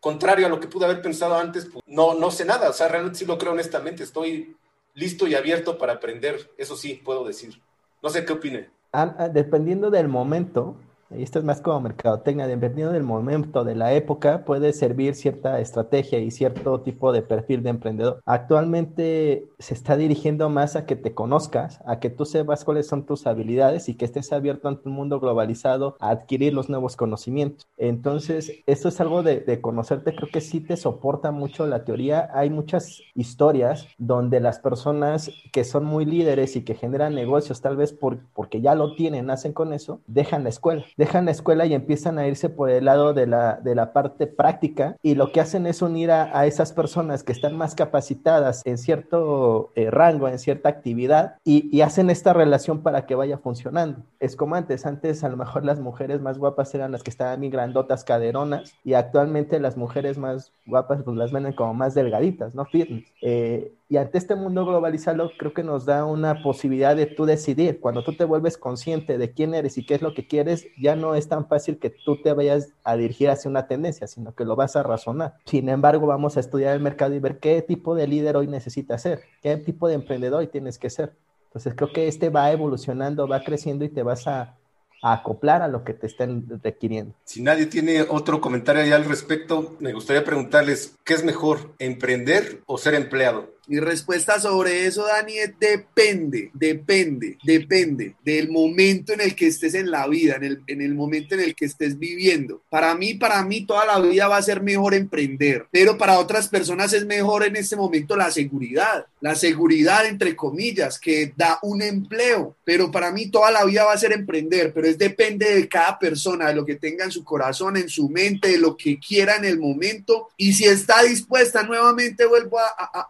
contrario 0.00 0.46
a 0.46 0.48
lo 0.48 0.60
que 0.60 0.68
pude 0.68 0.84
haber 0.84 1.02
pensado 1.02 1.36
antes, 1.36 1.66
pues 1.66 1.84
no, 1.86 2.14
no 2.14 2.30
sé 2.30 2.44
nada, 2.44 2.70
o 2.70 2.72
sea, 2.72 2.88
realmente 2.88 3.18
sí 3.18 3.24
lo 3.24 3.38
creo 3.38 3.52
honestamente, 3.52 4.02
estoy 4.02 4.56
listo 4.94 5.26
y 5.26 5.34
abierto 5.34 5.78
para 5.78 5.94
aprender, 5.94 6.50
eso 6.58 6.76
sí 6.76 7.00
puedo 7.04 7.24
decir. 7.24 7.60
No 8.02 8.08
sé 8.08 8.24
qué 8.24 8.32
opine. 8.32 8.70
Ah, 8.92 9.28
dependiendo 9.32 9.90
del 9.90 10.08
momento, 10.08 10.76
y 11.10 11.22
esto 11.22 11.38
es 11.38 11.44
más 11.44 11.60
como 11.60 11.80
mercadotecnia, 11.80 12.46
dependiendo 12.46 12.92
del 12.92 13.02
momento, 13.02 13.64
de 13.64 13.74
la 13.74 13.92
época, 13.92 14.44
puede 14.44 14.72
servir 14.72 15.14
cierta 15.14 15.60
estrategia 15.60 16.18
y 16.18 16.30
cierto 16.30 16.80
tipo 16.80 17.12
de 17.12 17.22
perfil 17.22 17.62
de 17.62 17.70
emprendedor. 17.70 18.20
Actualmente 18.26 19.46
se 19.58 19.74
está 19.74 19.96
dirigiendo 19.96 20.48
más 20.48 20.76
a 20.76 20.86
que 20.86 20.96
te 20.96 21.14
conozcas, 21.14 21.80
a 21.86 22.00
que 22.00 22.10
tú 22.10 22.24
sepas 22.24 22.64
cuáles 22.64 22.86
son 22.86 23.06
tus 23.06 23.26
habilidades 23.26 23.88
y 23.88 23.94
que 23.94 24.04
estés 24.04 24.32
abierto 24.32 24.68
ante 24.68 24.88
un 24.88 24.94
mundo 24.94 25.20
globalizado 25.20 25.96
a 26.00 26.10
adquirir 26.10 26.52
los 26.52 26.68
nuevos 26.68 26.96
conocimientos. 26.96 27.66
Entonces, 27.76 28.52
esto 28.66 28.88
es 28.88 29.00
algo 29.00 29.22
de, 29.22 29.40
de 29.40 29.60
conocerte, 29.60 30.14
creo 30.14 30.30
que 30.32 30.40
sí 30.40 30.60
te 30.60 30.76
soporta 30.76 31.30
mucho 31.30 31.66
la 31.66 31.84
teoría. 31.84 32.30
Hay 32.32 32.50
muchas 32.50 33.00
historias 33.14 33.86
donde 33.98 34.40
las 34.40 34.58
personas 34.58 35.30
que 35.52 35.64
son 35.64 35.84
muy 35.84 36.04
líderes 36.04 36.56
y 36.56 36.62
que 36.62 36.74
generan 36.74 37.14
negocios, 37.14 37.60
tal 37.60 37.76
vez 37.76 37.92
por, 37.92 38.18
porque 38.34 38.60
ya 38.60 38.74
lo 38.74 38.94
tienen, 38.94 39.26
nacen 39.26 39.52
con 39.52 39.72
eso, 39.72 40.00
dejan 40.06 40.42
la 40.42 40.48
escuela 40.50 40.84
dejan 40.96 41.26
la 41.26 41.30
escuela 41.30 41.66
y 41.66 41.74
empiezan 41.74 42.18
a 42.18 42.26
irse 42.26 42.48
por 42.48 42.70
el 42.70 42.86
lado 42.86 43.12
de 43.12 43.26
la, 43.26 43.60
de 43.62 43.74
la 43.74 43.92
parte 43.92 44.26
práctica 44.26 44.96
y 45.02 45.14
lo 45.14 45.32
que 45.32 45.40
hacen 45.40 45.66
es 45.66 45.82
unir 45.82 46.10
a, 46.10 46.46
esas 46.46 46.72
personas 46.72 47.22
que 47.22 47.32
están 47.32 47.56
más 47.56 47.74
capacitadas 47.74 48.62
en 48.64 48.78
cierto 48.78 49.72
eh, 49.74 49.90
rango, 49.90 50.28
en 50.28 50.38
cierta 50.38 50.68
actividad 50.68 51.36
y, 51.44 51.68
y, 51.76 51.80
hacen 51.80 52.10
esta 52.10 52.32
relación 52.32 52.82
para 52.82 53.06
que 53.06 53.14
vaya 53.14 53.38
funcionando. 53.38 54.02
Es 54.20 54.36
como 54.36 54.54
antes, 54.54 54.86
antes 54.86 55.24
a 55.24 55.28
lo 55.28 55.36
mejor 55.36 55.64
las 55.64 55.80
mujeres 55.80 56.20
más 56.20 56.38
guapas 56.38 56.74
eran 56.74 56.92
las 56.92 57.02
que 57.02 57.10
estaban 57.10 57.40
bien 57.40 57.52
grandotas, 57.52 58.04
caderonas 58.04 58.74
y 58.84 58.94
actualmente 58.94 59.60
las 59.60 59.76
mujeres 59.76 60.18
más 60.18 60.52
guapas 60.66 61.02
pues 61.02 61.16
las 61.16 61.32
venden 61.32 61.52
como 61.52 61.74
más 61.74 61.94
delgaditas, 61.94 62.54
¿no? 62.54 62.64
Fitness. 62.64 63.12
Eh, 63.22 63.72
y 63.88 63.98
ante 63.98 64.18
este 64.18 64.34
mundo 64.34 64.66
globalizado, 64.66 65.30
creo 65.38 65.54
que 65.54 65.62
nos 65.62 65.86
da 65.86 66.04
una 66.04 66.42
posibilidad 66.42 66.96
de 66.96 67.06
tú 67.06 67.24
decidir. 67.24 67.78
Cuando 67.78 68.02
tú 68.02 68.14
te 68.14 68.24
vuelves 68.24 68.58
consciente 68.58 69.16
de 69.16 69.32
quién 69.32 69.54
eres 69.54 69.78
y 69.78 69.86
qué 69.86 69.94
es 69.94 70.02
lo 70.02 70.12
que 70.12 70.26
quieres, 70.26 70.66
ya 70.76 70.96
no 70.96 71.14
es 71.14 71.28
tan 71.28 71.46
fácil 71.46 71.78
que 71.78 71.90
tú 71.90 72.20
te 72.20 72.32
vayas 72.32 72.72
a 72.82 72.96
dirigir 72.96 73.30
hacia 73.30 73.48
una 73.48 73.68
tendencia, 73.68 74.08
sino 74.08 74.34
que 74.34 74.44
lo 74.44 74.56
vas 74.56 74.74
a 74.74 74.82
razonar. 74.82 75.34
Sin 75.44 75.68
embargo, 75.68 76.06
vamos 76.06 76.36
a 76.36 76.40
estudiar 76.40 76.74
el 76.74 76.82
mercado 76.82 77.14
y 77.14 77.20
ver 77.20 77.38
qué 77.38 77.62
tipo 77.62 77.94
de 77.94 78.08
líder 78.08 78.36
hoy 78.36 78.48
necesitas 78.48 79.02
ser, 79.02 79.20
qué 79.40 79.56
tipo 79.56 79.86
de 79.86 79.94
emprendedor 79.94 80.40
hoy 80.40 80.48
tienes 80.48 80.78
que 80.78 80.90
ser. 80.90 81.12
Entonces, 81.46 81.74
creo 81.76 81.92
que 81.92 82.08
este 82.08 82.28
va 82.28 82.50
evolucionando, 82.50 83.28
va 83.28 83.44
creciendo 83.44 83.84
y 83.84 83.88
te 83.88 84.02
vas 84.02 84.26
a, 84.26 84.56
acoplar 85.02 85.62
a 85.62 85.68
lo 85.68 85.84
que 85.84 85.94
te 85.94 86.06
estén 86.06 86.60
requiriendo. 86.62 87.14
Si 87.24 87.42
nadie 87.42 87.66
tiene 87.66 88.02
otro 88.02 88.40
comentario 88.40 88.94
al 88.94 89.04
respecto, 89.04 89.76
me 89.78 89.92
gustaría 89.92 90.24
preguntarles, 90.24 90.96
¿qué 91.04 91.14
es 91.14 91.22
mejor, 91.22 91.74
emprender 91.78 92.62
o 92.66 92.78
ser 92.78 92.94
empleado? 92.94 93.55
Mi 93.68 93.80
respuesta 93.80 94.38
sobre 94.38 94.86
eso, 94.86 95.04
Dani, 95.04 95.38
es 95.38 95.58
depende, 95.58 96.50
depende, 96.54 97.36
depende 97.42 98.14
del 98.24 98.48
momento 98.48 99.12
en 99.12 99.20
el 99.20 99.34
que 99.34 99.48
estés 99.48 99.74
en 99.74 99.90
la 99.90 100.06
vida, 100.06 100.36
en 100.36 100.44
el, 100.44 100.62
en 100.68 100.82
el 100.82 100.94
momento 100.94 101.34
en 101.34 101.40
el 101.40 101.56
que 101.56 101.64
estés 101.64 101.98
viviendo. 101.98 102.62
Para 102.70 102.94
mí, 102.94 103.14
para 103.14 103.42
mí, 103.44 103.66
toda 103.66 103.84
la 103.84 103.98
vida 103.98 104.28
va 104.28 104.36
a 104.36 104.42
ser 104.42 104.62
mejor 104.62 104.94
emprender, 104.94 105.66
pero 105.72 105.98
para 105.98 106.20
otras 106.20 106.46
personas 106.48 106.92
es 106.92 107.06
mejor 107.06 107.44
en 107.44 107.56
este 107.56 107.74
momento 107.74 108.14
la 108.14 108.30
seguridad, 108.30 109.06
la 109.20 109.34
seguridad, 109.34 110.06
entre 110.06 110.36
comillas, 110.36 111.00
que 111.00 111.32
da 111.36 111.58
un 111.62 111.82
empleo, 111.82 112.56
pero 112.64 112.92
para 112.92 113.10
mí 113.10 113.28
toda 113.30 113.50
la 113.50 113.64
vida 113.64 113.84
va 113.84 113.94
a 113.94 113.98
ser 113.98 114.12
emprender, 114.12 114.72
pero 114.72 114.86
es 114.86 114.96
depende 114.96 115.52
de 115.54 115.68
cada 115.68 115.98
persona, 115.98 116.48
de 116.48 116.54
lo 116.54 116.64
que 116.64 116.76
tenga 116.76 117.04
en 117.04 117.10
su 117.10 117.24
corazón, 117.24 117.76
en 117.76 117.88
su 117.88 118.08
mente, 118.08 118.48
de 118.48 118.58
lo 118.58 118.76
que 118.76 118.98
quiera 119.00 119.34
en 119.34 119.44
el 119.44 119.58
momento, 119.58 120.28
y 120.36 120.52
si 120.52 120.66
está 120.66 121.02
dispuesta, 121.02 121.64
nuevamente 121.64 122.26
vuelvo 122.26 122.58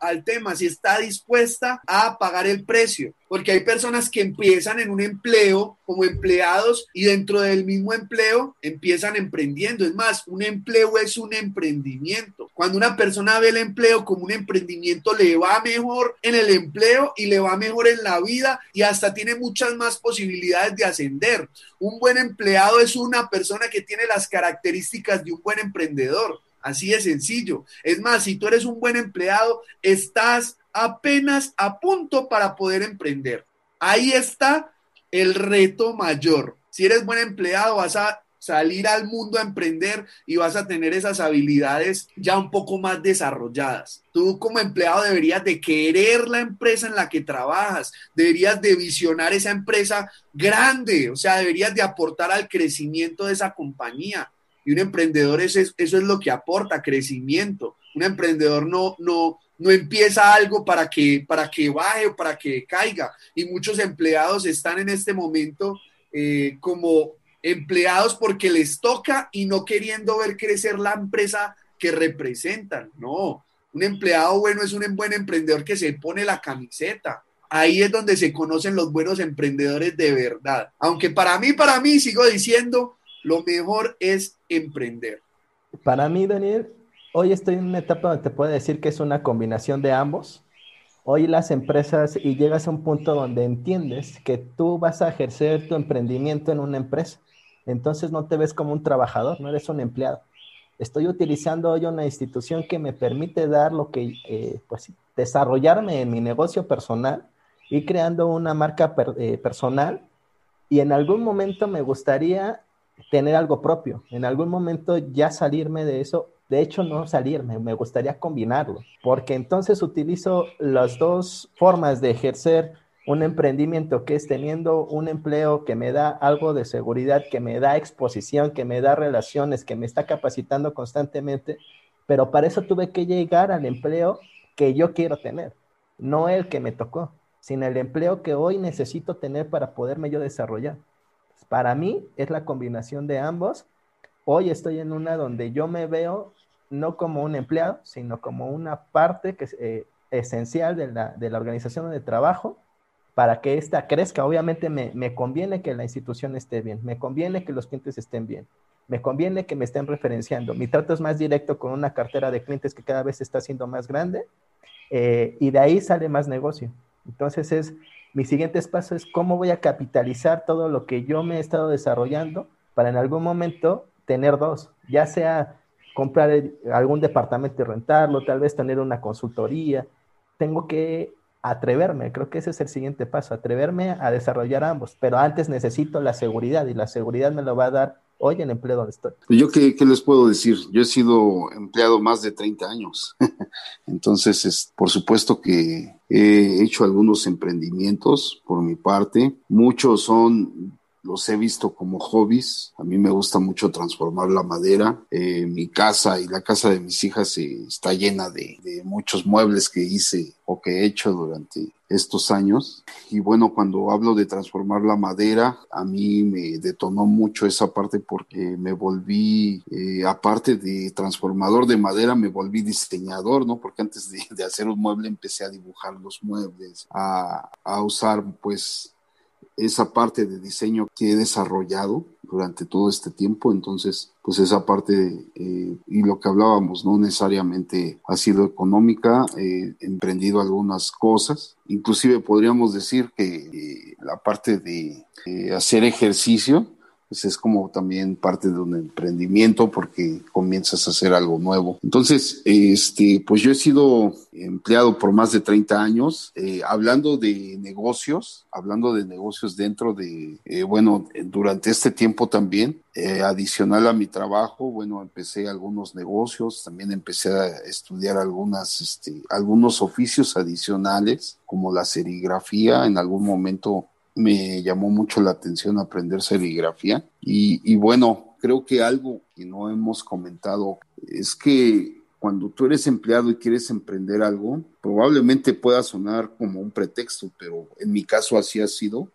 al 0.00 0.24
tema 0.24 0.45
si 0.54 0.66
está 0.66 0.98
dispuesta 0.98 1.80
a 1.86 2.18
pagar 2.18 2.46
el 2.46 2.64
precio. 2.64 3.14
Porque 3.28 3.50
hay 3.50 3.60
personas 3.60 4.08
que 4.08 4.20
empiezan 4.20 4.78
en 4.78 4.90
un 4.90 5.00
empleo 5.00 5.78
como 5.84 6.04
empleados 6.04 6.86
y 6.92 7.04
dentro 7.04 7.40
del 7.40 7.64
mismo 7.64 7.92
empleo 7.92 8.54
empiezan 8.62 9.16
emprendiendo. 9.16 9.84
Es 9.84 9.94
más, 9.94 10.22
un 10.28 10.42
empleo 10.42 10.96
es 10.98 11.16
un 11.16 11.34
emprendimiento. 11.34 12.48
Cuando 12.54 12.76
una 12.76 12.96
persona 12.96 13.40
ve 13.40 13.48
el 13.48 13.56
empleo 13.56 14.04
como 14.04 14.24
un 14.24 14.30
emprendimiento, 14.30 15.14
le 15.14 15.36
va 15.36 15.60
mejor 15.60 16.16
en 16.22 16.36
el 16.36 16.50
empleo 16.50 17.12
y 17.16 17.26
le 17.26 17.40
va 17.40 17.56
mejor 17.56 17.88
en 17.88 18.04
la 18.04 18.20
vida 18.20 18.60
y 18.72 18.82
hasta 18.82 19.12
tiene 19.12 19.34
muchas 19.34 19.74
más 19.74 19.98
posibilidades 19.98 20.76
de 20.76 20.84
ascender. 20.84 21.48
Un 21.78 21.98
buen 21.98 22.18
empleado 22.18 22.80
es 22.80 22.94
una 22.94 23.28
persona 23.28 23.68
que 23.68 23.82
tiene 23.82 24.06
las 24.06 24.28
características 24.28 25.24
de 25.24 25.32
un 25.32 25.42
buen 25.42 25.58
emprendedor. 25.58 26.40
Así 26.66 26.88
de 26.88 27.00
sencillo. 27.00 27.64
Es 27.84 28.00
más, 28.00 28.24
si 28.24 28.34
tú 28.34 28.48
eres 28.48 28.64
un 28.64 28.80
buen 28.80 28.96
empleado, 28.96 29.62
estás 29.82 30.58
apenas 30.72 31.54
a 31.56 31.78
punto 31.78 32.28
para 32.28 32.56
poder 32.56 32.82
emprender. 32.82 33.46
Ahí 33.78 34.10
está 34.10 34.72
el 35.12 35.36
reto 35.36 35.94
mayor. 35.94 36.56
Si 36.70 36.84
eres 36.84 37.06
buen 37.06 37.20
empleado, 37.20 37.76
vas 37.76 37.94
a 37.94 38.20
salir 38.40 38.88
al 38.88 39.06
mundo 39.06 39.38
a 39.38 39.42
emprender 39.42 40.06
y 40.26 40.36
vas 40.36 40.56
a 40.56 40.66
tener 40.66 40.92
esas 40.92 41.20
habilidades 41.20 42.08
ya 42.16 42.36
un 42.36 42.50
poco 42.50 42.78
más 42.78 43.00
desarrolladas. 43.00 44.02
Tú 44.12 44.40
como 44.40 44.58
empleado 44.58 45.04
deberías 45.04 45.44
de 45.44 45.60
querer 45.60 46.26
la 46.26 46.40
empresa 46.40 46.88
en 46.88 46.96
la 46.96 47.08
que 47.08 47.20
trabajas, 47.20 47.92
deberías 48.16 48.60
de 48.60 48.74
visionar 48.74 49.32
esa 49.32 49.52
empresa 49.52 50.10
grande, 50.32 51.10
o 51.10 51.16
sea, 51.16 51.36
deberías 51.36 51.76
de 51.76 51.82
aportar 51.82 52.32
al 52.32 52.48
crecimiento 52.48 53.26
de 53.26 53.34
esa 53.34 53.54
compañía. 53.54 54.32
Y 54.66 54.72
un 54.72 54.80
emprendedor 54.80 55.40
es, 55.40 55.56
eso 55.56 55.74
es 55.76 56.02
lo 56.02 56.18
que 56.18 56.30
aporta, 56.30 56.82
crecimiento. 56.82 57.76
Un 57.94 58.02
emprendedor 58.02 58.66
no, 58.66 58.96
no, 58.98 59.38
no 59.58 59.70
empieza 59.70 60.34
algo 60.34 60.64
para 60.64 60.90
que, 60.90 61.24
para 61.26 61.48
que 61.48 61.70
baje 61.70 62.08
o 62.08 62.16
para 62.16 62.36
que 62.36 62.66
caiga. 62.66 63.14
Y 63.34 63.44
muchos 63.44 63.78
empleados 63.78 64.44
están 64.44 64.80
en 64.80 64.88
este 64.88 65.14
momento 65.14 65.80
eh, 66.12 66.58
como 66.60 67.12
empleados 67.42 68.16
porque 68.16 68.50
les 68.50 68.80
toca 68.80 69.28
y 69.30 69.46
no 69.46 69.64
queriendo 69.64 70.18
ver 70.18 70.36
crecer 70.36 70.80
la 70.80 70.94
empresa 70.94 71.54
que 71.78 71.92
representan. 71.92 72.90
No, 72.98 73.44
un 73.72 73.82
empleado 73.84 74.40
bueno 74.40 74.62
es 74.62 74.72
un 74.72 74.96
buen 74.96 75.12
emprendedor 75.12 75.62
que 75.62 75.76
se 75.76 75.92
pone 75.92 76.24
la 76.24 76.40
camiseta. 76.40 77.22
Ahí 77.48 77.82
es 77.82 77.92
donde 77.92 78.16
se 78.16 78.32
conocen 78.32 78.74
los 78.74 78.90
buenos 78.90 79.20
emprendedores 79.20 79.96
de 79.96 80.12
verdad. 80.12 80.70
Aunque 80.80 81.10
para 81.10 81.38
mí, 81.38 81.52
para 81.52 81.80
mí, 81.80 82.00
sigo 82.00 82.26
diciendo, 82.26 82.95
lo 83.26 83.42
mejor 83.42 83.96
es 83.98 84.38
emprender. 84.48 85.20
Para 85.82 86.08
mí, 86.08 86.28
Daniel, 86.28 86.72
hoy 87.12 87.32
estoy 87.32 87.56
en 87.56 87.64
una 87.64 87.78
etapa 87.78 88.10
donde 88.10 88.22
te 88.22 88.30
puedo 88.30 88.52
decir 88.52 88.80
que 88.80 88.88
es 88.88 89.00
una 89.00 89.24
combinación 89.24 89.82
de 89.82 89.90
ambos. 89.90 90.44
Hoy 91.02 91.26
las 91.26 91.50
empresas 91.50 92.16
y 92.16 92.36
llegas 92.36 92.68
a 92.68 92.70
un 92.70 92.84
punto 92.84 93.16
donde 93.16 93.42
entiendes 93.42 94.20
que 94.20 94.38
tú 94.38 94.78
vas 94.78 95.02
a 95.02 95.08
ejercer 95.08 95.66
tu 95.66 95.74
emprendimiento 95.74 96.52
en 96.52 96.60
una 96.60 96.76
empresa. 96.76 97.18
Entonces 97.66 98.12
no 98.12 98.26
te 98.26 98.36
ves 98.36 98.54
como 98.54 98.72
un 98.72 98.84
trabajador, 98.84 99.40
no 99.40 99.48
eres 99.48 99.68
un 99.68 99.80
empleado. 99.80 100.20
Estoy 100.78 101.08
utilizando 101.08 101.72
hoy 101.72 101.84
una 101.84 102.04
institución 102.04 102.64
que 102.68 102.78
me 102.78 102.92
permite 102.92 103.48
dar 103.48 103.72
lo 103.72 103.90
que, 103.90 104.14
eh, 104.28 104.60
pues, 104.68 104.92
desarrollarme 105.16 106.00
en 106.00 106.12
mi 106.12 106.20
negocio 106.20 106.68
personal 106.68 107.26
y 107.70 107.84
creando 107.84 108.28
una 108.28 108.54
marca 108.54 108.94
eh, 109.16 109.36
personal. 109.36 110.02
Y 110.68 110.78
en 110.78 110.92
algún 110.92 111.24
momento 111.24 111.66
me 111.66 111.80
gustaría 111.80 112.62
tener 113.10 113.34
algo 113.34 113.62
propio. 113.62 114.02
En 114.10 114.24
algún 114.24 114.48
momento 114.48 114.98
ya 114.98 115.30
salirme 115.30 115.84
de 115.84 116.00
eso, 116.00 116.30
de 116.48 116.60
hecho 116.60 116.82
no 116.82 117.06
salirme, 117.06 117.58
me 117.58 117.74
gustaría 117.74 118.18
combinarlo, 118.18 118.80
porque 119.02 119.34
entonces 119.34 119.82
utilizo 119.82 120.46
las 120.58 120.98
dos 120.98 121.50
formas 121.56 122.00
de 122.00 122.10
ejercer 122.10 122.74
un 123.06 123.22
emprendimiento 123.22 124.04
que 124.04 124.16
es 124.16 124.26
teniendo 124.26 124.84
un 124.84 125.08
empleo 125.08 125.64
que 125.64 125.76
me 125.76 125.92
da 125.92 126.08
algo 126.08 126.54
de 126.54 126.64
seguridad, 126.64 127.24
que 127.30 127.40
me 127.40 127.60
da 127.60 127.76
exposición, 127.76 128.50
que 128.50 128.64
me 128.64 128.80
da 128.80 128.96
relaciones, 128.96 129.64
que 129.64 129.76
me 129.76 129.86
está 129.86 130.06
capacitando 130.06 130.74
constantemente, 130.74 131.58
pero 132.06 132.30
para 132.30 132.48
eso 132.48 132.62
tuve 132.62 132.90
que 132.90 133.06
llegar 133.06 133.52
al 133.52 133.64
empleo 133.64 134.18
que 134.56 134.74
yo 134.74 134.92
quiero 134.92 135.18
tener, 135.18 135.52
no 135.98 136.28
el 136.28 136.48
que 136.48 136.60
me 136.60 136.72
tocó, 136.72 137.12
sino 137.40 137.66
el 137.66 137.76
empleo 137.76 138.22
que 138.22 138.34
hoy 138.34 138.58
necesito 138.58 139.16
tener 139.16 139.48
para 139.48 139.74
poderme 139.74 140.10
yo 140.10 140.18
desarrollar. 140.18 140.76
Para 141.48 141.74
mí 141.74 142.06
es 142.16 142.30
la 142.30 142.44
combinación 142.44 143.06
de 143.06 143.18
ambos. 143.18 143.66
Hoy 144.24 144.50
estoy 144.50 144.80
en 144.80 144.92
una 144.92 145.16
donde 145.16 145.52
yo 145.52 145.68
me 145.68 145.86
veo 145.86 146.32
no 146.70 146.96
como 146.96 147.22
un 147.22 147.36
empleado, 147.36 147.80
sino 147.84 148.20
como 148.20 148.48
una 148.48 148.82
parte 148.86 149.36
que 149.36 149.44
es 149.44 149.56
eh, 149.60 149.86
esencial 150.10 150.76
de 150.76 150.88
la, 150.88 151.14
de 151.16 151.30
la, 151.30 151.38
organización 151.38 151.90
de 151.90 152.00
trabajo 152.00 152.58
para 153.14 153.40
que 153.40 153.56
ésta 153.58 153.86
crezca. 153.86 154.24
Obviamente 154.24 154.68
me, 154.68 154.90
me, 154.94 155.14
conviene 155.14 155.62
que 155.62 155.74
la 155.74 155.84
institución 155.84 156.36
esté 156.36 156.60
bien, 156.62 156.80
me 156.82 156.98
conviene 156.98 157.44
que 157.44 157.52
los 157.52 157.66
clientes 157.66 157.98
estén 157.98 158.26
bien, 158.26 158.46
me 158.88 159.00
conviene 159.00 159.46
que 159.46 159.54
me 159.54 159.64
estén 159.64 159.86
referenciando. 159.86 160.54
Mi 160.54 160.66
trato 160.66 160.92
es 160.92 161.00
más 161.00 161.18
directo 161.18 161.58
con 161.58 161.72
una 161.72 161.94
cartera 161.94 162.30
de 162.30 162.42
clientes 162.42 162.74
que 162.74 162.82
cada 162.82 163.02
vez 163.02 163.20
está 163.20 163.40
siendo 163.40 163.66
más 163.66 163.86
grande 163.86 164.26
eh, 164.90 165.36
y 165.40 165.50
de 165.50 165.58
ahí 165.58 165.80
sale 165.80 166.08
más 166.08 166.26
negocio. 166.28 166.70
Entonces 167.06 167.52
es 167.52 167.74
mis 168.16 168.30
siguientes 168.30 168.66
pasos 168.66 169.02
es 169.02 169.06
cómo 169.12 169.36
voy 169.36 169.50
a 169.50 169.60
capitalizar 169.60 170.44
todo 170.46 170.70
lo 170.70 170.86
que 170.86 171.04
yo 171.04 171.22
me 171.22 171.36
he 171.36 171.40
estado 171.40 171.68
desarrollando 171.68 172.48
para 172.72 172.88
en 172.88 172.96
algún 172.96 173.22
momento 173.22 173.88
tener 174.06 174.38
dos, 174.38 174.70
ya 174.88 175.06
sea 175.06 175.60
comprar 175.94 176.30
algún 176.72 177.00
departamento 177.00 177.60
y 177.60 177.66
rentarlo, 177.66 178.24
tal 178.24 178.40
vez 178.40 178.56
tener 178.56 178.80
una 178.80 179.02
consultoría. 179.02 179.86
Tengo 180.38 180.66
que 180.66 181.12
atreverme, 181.42 182.10
creo 182.10 182.30
que 182.30 182.38
ese 182.38 182.50
es 182.50 182.60
el 182.62 182.68
siguiente 182.68 183.04
paso, 183.04 183.34
atreverme 183.34 183.90
a 183.90 184.10
desarrollar 184.10 184.64
ambos, 184.64 184.96
pero 184.98 185.18
antes 185.18 185.50
necesito 185.50 186.00
la 186.00 186.14
seguridad 186.14 186.66
y 186.68 186.72
la 186.72 186.86
seguridad 186.86 187.32
me 187.32 187.42
lo 187.42 187.54
va 187.54 187.66
a 187.66 187.70
dar 187.70 188.00
hoy 188.18 188.36
en 188.36 188.42
el 188.42 188.50
empleo 188.52 188.76
donde 188.76 188.90
estoy. 188.92 189.12
Yo 189.28 189.50
qué, 189.50 189.76
qué 189.76 189.84
les 189.84 190.00
puedo 190.00 190.26
decir, 190.26 190.56
yo 190.72 190.80
he 190.80 190.86
sido 190.86 191.52
empleado 191.52 192.00
más 192.00 192.22
de 192.22 192.32
30 192.32 192.66
años, 192.66 193.14
entonces 193.86 194.44
es, 194.44 194.72
por 194.76 194.90
supuesto 194.90 195.40
que 195.40 195.94
he 196.08 196.62
hecho 196.62 196.84
algunos 196.84 197.26
emprendimientos 197.26 198.42
por 198.46 198.62
mi 198.62 198.76
parte, 198.76 199.34
muchos 199.48 200.02
son 200.02 200.78
los 201.06 201.28
he 201.28 201.36
visto 201.36 201.74
como 201.74 201.98
hobbies. 201.98 202.72
A 202.76 202.84
mí 202.84 202.98
me 202.98 203.10
gusta 203.10 203.38
mucho 203.38 203.70
transformar 203.70 204.28
la 204.30 204.42
madera. 204.42 205.00
Eh, 205.10 205.46
mi 205.46 205.68
casa 205.68 206.20
y 206.20 206.26
la 206.26 206.42
casa 206.42 206.70
de 206.70 206.80
mis 206.80 207.02
hijas 207.04 207.38
eh, 207.38 207.64
está 207.66 207.94
llena 207.94 208.28
de, 208.28 208.58
muchos 208.84 209.26
muebles 209.26 209.68
que 209.68 209.82
hice 209.82 210.34
o 210.44 210.60
que 210.60 210.70
he 210.70 210.84
hecho 210.84 211.12
durante 211.12 211.72
estos 211.88 212.30
años. 212.30 212.84
Y 213.10 213.20
bueno, 213.20 213.54
cuando 213.54 213.90
hablo 213.90 214.14
de 214.14 214.26
transformar 214.26 214.82
la 214.82 214.96
madera, 214.96 215.58
a 215.70 215.84
mí 215.84 216.24
me 216.24 216.58
detonó 216.58 217.06
mucho 217.06 217.46
esa 217.46 217.72
parte 217.72 218.00
porque 218.00 218.56
me 218.56 218.72
volví, 218.72 219.62
eh, 219.70 220.04
aparte 220.04 220.56
de 220.56 220.90
transformador 220.90 221.66
de 221.66 221.76
madera, 221.76 222.14
me 222.14 222.28
volví 222.28 222.62
diseñador, 222.62 223.46
¿no? 223.46 223.60
Porque 223.60 223.82
antes 223.82 224.10
de, 224.10 224.44
hacer 224.44 224.68
un 224.68 224.80
mueble 224.80 225.08
empecé 225.08 225.44
a 225.44 225.48
dibujar 225.48 225.94
los 225.94 226.22
muebles, 226.22 226.86
a, 226.90 227.50
a 227.64 227.82
usar 227.82 228.24
pues 228.40 228.95
esa 229.56 229.92
parte 229.92 230.26
de 230.26 230.38
diseño 230.38 230.88
que 230.94 231.12
he 231.12 231.16
desarrollado 231.16 232.04
durante 232.22 232.64
todo 232.64 232.88
este 232.88 233.10
tiempo. 233.10 233.52
Entonces, 233.52 234.12
pues 234.22 234.38
esa 234.38 234.66
parte 234.66 235.26
eh, 235.34 235.76
y 235.86 236.02
lo 236.02 236.18
que 236.20 236.28
hablábamos, 236.28 236.84
no 236.84 236.98
necesariamente 236.98 238.00
ha 238.06 238.16
sido 238.16 238.44
económica, 238.44 239.24
he 239.36 239.74
emprendido 239.80 240.40
algunas 240.40 240.90
cosas. 240.90 241.56
Inclusive 241.68 242.20
podríamos 242.20 242.74
decir 242.74 243.10
que 243.16 243.36
eh, 243.36 243.96
la 244.00 244.16
parte 244.16 244.58
de 244.58 245.04
eh, 245.26 245.52
hacer 245.54 245.84
ejercicio, 245.84 246.66
pues 247.08 247.24
es 247.24 247.36
como 247.36 247.70
también 247.70 248.16
parte 248.16 248.48
de 248.48 248.58
un 248.58 248.74
emprendimiento 248.74 249.70
porque 249.70 250.22
comienzas 250.32 250.86
a 250.86 250.90
hacer 250.90 251.12
algo 251.12 251.38
nuevo. 251.38 251.78
Entonces, 251.82 252.42
este, 252.44 253.22
pues 253.26 253.42
yo 253.42 253.52
he 253.52 253.54
sido 253.54 254.14
empleado 254.32 254.98
por 254.98 255.12
más 255.12 255.32
de 255.32 255.40
30 255.40 255.80
años, 255.80 256.32
eh, 256.34 256.60
hablando 256.66 257.16
de 257.16 257.56
negocios, 257.58 258.46
hablando 258.50 258.92
de 258.92 259.04
negocios 259.04 259.56
dentro 259.56 259.94
de, 259.94 260.38
eh, 260.44 260.62
bueno, 260.62 261.08
durante 261.24 261.70
este 261.70 261.90
tiempo 261.90 262.28
también, 262.28 262.82
eh, 262.94 263.22
adicional 263.22 263.86
a 263.86 263.92
mi 263.92 264.06
trabajo, 264.06 264.70
bueno, 264.70 265.02
empecé 265.02 265.48
algunos 265.48 265.94
negocios, 265.94 266.62
también 266.64 266.92
empecé 266.92 267.30
a 267.30 267.46
estudiar 267.68 268.16
algunas, 268.16 268.80
este, 268.80 269.22
algunos 269.28 269.82
oficios 269.82 270.36
adicionales, 270.36 271.38
como 271.44 271.72
la 271.72 271.84
serigrafía, 271.84 272.86
en 272.86 272.98
algún 272.98 273.24
momento 273.24 273.86
me 274.16 274.62
llamó 274.62 274.90
mucho 274.90 275.20
la 275.20 275.30
atención 275.30 275.78
aprender 275.78 276.22
serigrafía 276.22 277.04
y, 277.20 277.76
bueno, 277.76 278.36
creo 278.40 278.64
que 278.64 278.82
algo 278.82 279.20
que 279.34 279.44
no 279.44 279.70
hemos 279.70 280.02
comentado 280.02 280.78
es 281.06 281.36
que 281.36 282.00
cuando 282.18 282.48
tú 282.48 282.64
eres 282.64 282.86
empleado 282.86 283.30
y 283.30 283.36
quieres 283.36 283.68
emprender 283.70 284.22
algo, 284.22 284.62
probablemente 284.80 285.52
pueda 285.52 285.82
sonar 285.82 286.32
como 286.36 286.60
un 286.60 286.70
pretexto, 286.70 287.30
pero 287.38 287.68
en 287.78 287.92
mi 287.92 288.04
caso 288.04 288.38
así 288.38 288.60
ha 288.60 288.66
sido. 288.66 289.08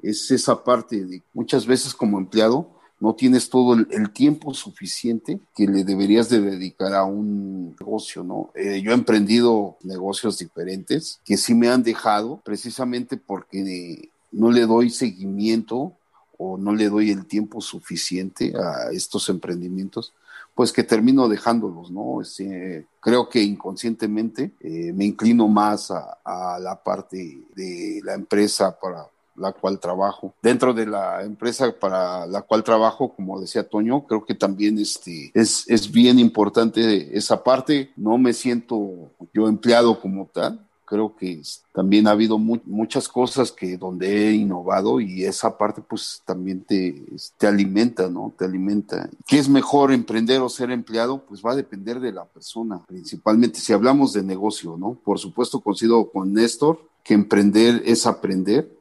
Es 0.00 0.30
esa 0.30 0.62
parte 0.62 1.04
de 1.04 1.22
muchas 1.34 1.66
veces 1.66 1.92
como 1.92 2.18
empleado 2.18 2.70
no 2.98 3.14
tienes 3.14 3.50
todo 3.50 3.74
el, 3.74 4.10
tiempo 4.12 4.54
suficiente 4.54 5.38
que 5.54 5.66
le 5.66 5.84
deberías 5.84 6.30
de 6.30 6.40
dedicar 6.40 6.94
a 6.94 7.04
un 7.04 7.76
negocio, 7.78 8.24
¿no? 8.24 8.50
Eh, 8.54 8.80
yo 8.82 8.92
he 8.92 8.94
emprendido 8.94 9.76
negocios 9.82 10.38
diferentes 10.38 11.20
que 11.24 11.36
sí 11.36 11.54
me 11.54 11.68
han 11.68 11.82
dejado 11.82 12.40
precisamente 12.42 13.18
porque 13.18 14.10
no 14.36 14.50
le 14.50 14.66
doy 14.66 14.90
seguimiento 14.90 15.96
o 16.38 16.58
no 16.58 16.74
le 16.74 16.88
doy 16.88 17.10
el 17.10 17.26
tiempo 17.26 17.60
suficiente 17.60 18.52
a 18.56 18.90
estos 18.92 19.28
emprendimientos, 19.30 20.12
pues 20.54 20.72
que 20.72 20.84
termino 20.84 21.28
dejándolos, 21.28 21.90
¿no? 21.90 22.20
Este, 22.20 22.86
creo 23.00 23.28
que 23.28 23.42
inconscientemente 23.42 24.52
eh, 24.60 24.92
me 24.92 25.06
inclino 25.06 25.48
más 25.48 25.90
a, 25.90 26.58
la 26.58 26.82
parte 26.82 27.42
de 27.54 28.00
la 28.04 28.14
empresa 28.14 28.78
para 28.78 29.06
la 29.36 29.52
cual 29.52 29.78
trabajo. 29.78 30.34
Dentro 30.42 30.72
de 30.72 30.86
la 30.86 31.22
empresa 31.22 31.70
para 31.78 32.26
la 32.26 32.42
cual 32.42 32.64
trabajo, 32.64 33.14
como 33.14 33.38
decía 33.38 33.68
Toño, 33.68 34.06
creo 34.06 34.24
que 34.24 34.34
también 34.34 34.78
este, 34.78 35.30
es, 35.34 35.64
es 35.68 35.90
bien 35.90 36.18
importante 36.18 37.16
esa 37.16 37.42
parte. 37.42 37.90
No 37.96 38.16
me 38.16 38.32
siento 38.32 39.10
yo 39.34 39.48
empleado 39.48 40.00
como 40.00 40.26
tal, 40.26 40.65
creo 40.86 41.14
que 41.14 41.42
también 41.72 42.06
ha 42.06 42.12
habido 42.12 42.38
muchas 42.38 43.08
cosas 43.08 43.52
que 43.52 43.76
donde 43.76 44.28
he 44.28 44.32
innovado 44.32 45.00
y 45.00 45.24
esa 45.24 45.58
parte 45.58 45.82
pues 45.82 46.22
también 46.24 46.62
te, 46.62 47.04
te 47.36 47.46
alimenta, 47.46 48.08
¿no? 48.08 48.32
Te 48.38 48.44
alimenta. 48.46 49.10
¿Qué 49.26 49.38
es 49.38 49.48
mejor 49.48 49.92
emprender 49.92 50.40
o 50.40 50.48
ser 50.48 50.70
empleado? 50.70 51.18
Pues 51.26 51.42
va 51.44 51.52
a 51.52 51.56
depender 51.56 52.00
de 52.00 52.12
la 52.12 52.24
persona, 52.24 52.82
principalmente 52.86 53.58
si 53.58 53.72
hablamos 53.72 54.12
de 54.12 54.22
negocio, 54.22 54.76
¿no? 54.78 54.94
Por 55.04 55.18
supuesto 55.18 55.60
coincido 55.60 56.10
con 56.10 56.32
Néstor 56.32 56.80
que 57.02 57.14
emprender 57.14 57.82
es 57.84 58.06
aprender 58.06 58.72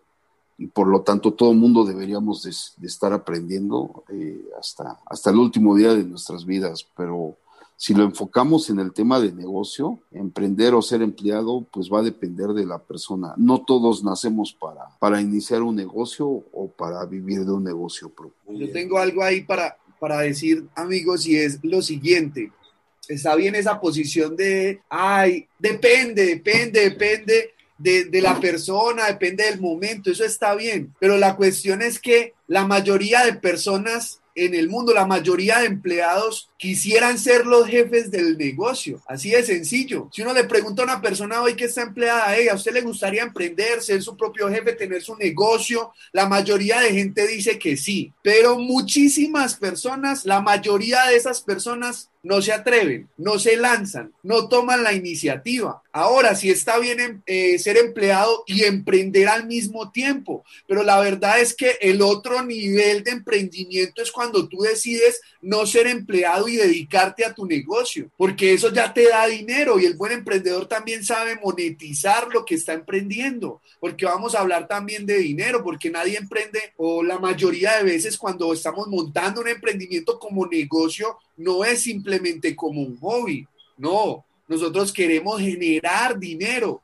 y 0.58 0.68
por 0.68 0.88
lo 0.88 1.02
tanto 1.02 1.34
todo 1.34 1.54
mundo 1.54 1.84
deberíamos 1.84 2.44
de, 2.44 2.88
estar 2.88 3.14
aprendiendo 3.14 4.04
eh, 4.10 4.46
hasta, 4.60 5.00
hasta 5.06 5.32
el 5.32 5.38
último 5.38 5.76
día 5.76 5.94
de 5.94 6.04
nuestras 6.04 6.46
vidas, 6.46 6.88
pero 6.96 7.36
si 7.78 7.94
lo 7.94 8.04
enfocamos 8.04 8.70
en 8.70 8.80
el 8.80 8.94
tema 8.94 9.20
de 9.20 9.34
negocio, 9.34 10.00
emprender 10.12 10.74
o 10.74 10.82
ser 10.82 11.02
empleado, 11.02 11.66
pues 11.72 11.90
va 11.92 12.00
a 12.00 12.04
depender 12.04 12.48
de 12.50 12.66
la 12.66 12.80
persona. 12.80 13.34
No 13.38 13.64
todos 13.66 14.04
nacemos 14.04 14.54
para, 14.54 14.86
para 15.00 15.22
iniciar 15.22 15.62
un 15.62 15.76
negocio 15.76 16.26
o 16.26 16.70
para 16.70 17.06
vivir 17.06 17.44
de 17.44 17.52
un 17.52 17.64
negocio 17.64 18.10
propio. 18.10 18.34
Yo 18.48 18.72
tengo 18.72 18.98
algo 18.98 19.24
ahí 19.24 19.42
para, 19.42 19.78
para 20.00 20.20
decir, 20.20 20.66
amigos, 20.76 21.28
y 21.28 21.38
es 21.38 21.60
lo 21.64 21.82
siguiente. 21.82 22.52
Está 23.10 23.36
bien 23.36 23.56
esa 23.56 23.80
posición 23.80 24.36
de, 24.36 24.82
ay, 24.90 25.48
depende, 25.60 26.26
depende, 26.26 26.90
depende 26.90 27.52
de, 27.78 28.06
de, 28.06 28.22
la 28.22 28.40
persona, 28.40 29.06
depende 29.08 29.44
del 29.44 29.60
momento, 29.60 30.10
eso 30.10 30.24
está 30.24 30.56
bien, 30.56 30.96
pero 31.00 31.18
la 31.18 31.36
cuestión 31.36 31.82
es 31.82 32.00
que 32.00 32.34
la 32.48 32.66
mayoría 32.66 33.26
de 33.26 33.34
personas 33.34 34.22
en 34.36 34.54
el 34.54 34.70
mundo, 34.70 34.94
la 34.94 35.06
mayoría 35.06 35.60
de 35.60 35.68
empleados 35.68 36.50
quisieran 36.66 37.20
ser 37.20 37.46
los 37.46 37.68
jefes 37.68 38.10
del 38.10 38.40
negocio. 38.40 39.00
Así 39.06 39.30
de 39.30 39.44
sencillo. 39.44 40.10
Si 40.12 40.24
uno 40.24 40.34
le 40.34 40.46
pregunta 40.46 40.82
a 40.82 40.86
una 40.86 41.00
persona 41.00 41.44
hoy 41.44 41.54
que 41.54 41.66
está 41.66 41.84
empleada, 41.84 42.36
¿a 42.52 42.56
usted 42.56 42.74
le 42.74 42.82
gustaría 42.82 43.22
emprender, 43.22 43.84
ser 43.84 44.02
su 44.02 44.18
propio 44.18 44.50
jefe, 44.50 44.74
tener 44.74 45.04
su 45.04 45.16
negocio? 45.16 45.94
La 46.12 46.28
mayoría 46.28 46.80
de 46.80 46.92
gente 46.92 47.28
dice 47.28 47.60
que 47.60 47.78
sí, 47.78 48.12
pero 48.24 48.58
muchísimas 48.58 49.54
personas, 49.54 50.26
la 50.26 50.42
mayoría 50.42 51.06
de 51.06 51.18
esas 51.18 51.40
personas 51.40 52.10
no 52.26 52.42
se 52.42 52.52
atreven, 52.52 53.08
no 53.18 53.38
se 53.38 53.56
lanzan, 53.56 54.12
no 54.24 54.50
toman 54.50 54.84
la 54.84 54.94
iniciativa. 54.94 55.84
Ahora, 55.92 56.36
si 56.36 56.50
está 56.50 56.80
bien 56.80 57.00
em, 57.00 57.22
eh, 57.28 57.60
ser 57.60 57.78
empleado 57.78 58.44
y 58.48 58.64
emprender 58.64 59.28
al 59.28 59.46
mismo 59.46 59.92
tiempo, 59.92 60.44
pero 60.68 60.82
la 60.82 61.00
verdad 61.00 61.40
es 61.40 61.54
que 61.54 61.78
el 61.82 62.02
otro 62.02 62.44
nivel 62.44 63.04
de 63.04 63.12
emprendimiento 63.12 64.02
es 64.02 64.12
cuando 64.12 64.50
tú 64.50 64.62
decides 64.62 65.22
no 65.40 65.68
ser 65.68 65.86
empleado 65.86 66.48
y 66.48 66.55
dedicarte 66.56 67.26
a 67.26 67.34
tu 67.34 67.46
negocio, 67.46 68.10
porque 68.18 68.54
eso 68.54 68.72
ya 68.72 68.94
te 68.94 69.10
da 69.10 69.28
dinero 69.28 69.80
y 69.80 69.86
el 69.86 69.96
buen 69.96 70.12
emprendedor 70.12 70.68
también 70.68 71.04
sabe 71.04 71.40
monetizar 71.44 72.28
lo 72.34 72.46
que 72.46 72.56
está 72.56 72.74
emprendiendo, 72.74 73.62
porque 73.80 74.06
vamos 74.06 74.36
a 74.36 74.42
hablar 74.42 74.68
también 74.68 75.06
de 75.06 75.18
dinero, 75.18 75.64
porque 75.64 75.90
nadie 75.90 76.18
emprende 76.18 76.74
o 76.78 77.04
la 77.04 77.20
mayoría 77.20 77.78
de 77.78 77.84
veces 77.84 78.18
cuando 78.18 78.54
estamos 78.54 78.88
montando 78.88 79.42
un 79.42 79.48
emprendimiento 79.48 80.20
como 80.20 80.46
negocio, 80.46 81.18
no 81.38 81.64
es 81.64 81.82
simplemente 81.82 82.56
como 82.56 82.82
un 82.82 82.98
hobby, 83.00 83.48
no, 83.78 84.26
nosotros 84.48 84.94
queremos 84.94 85.42
generar 85.42 86.18
dinero. 86.18 86.82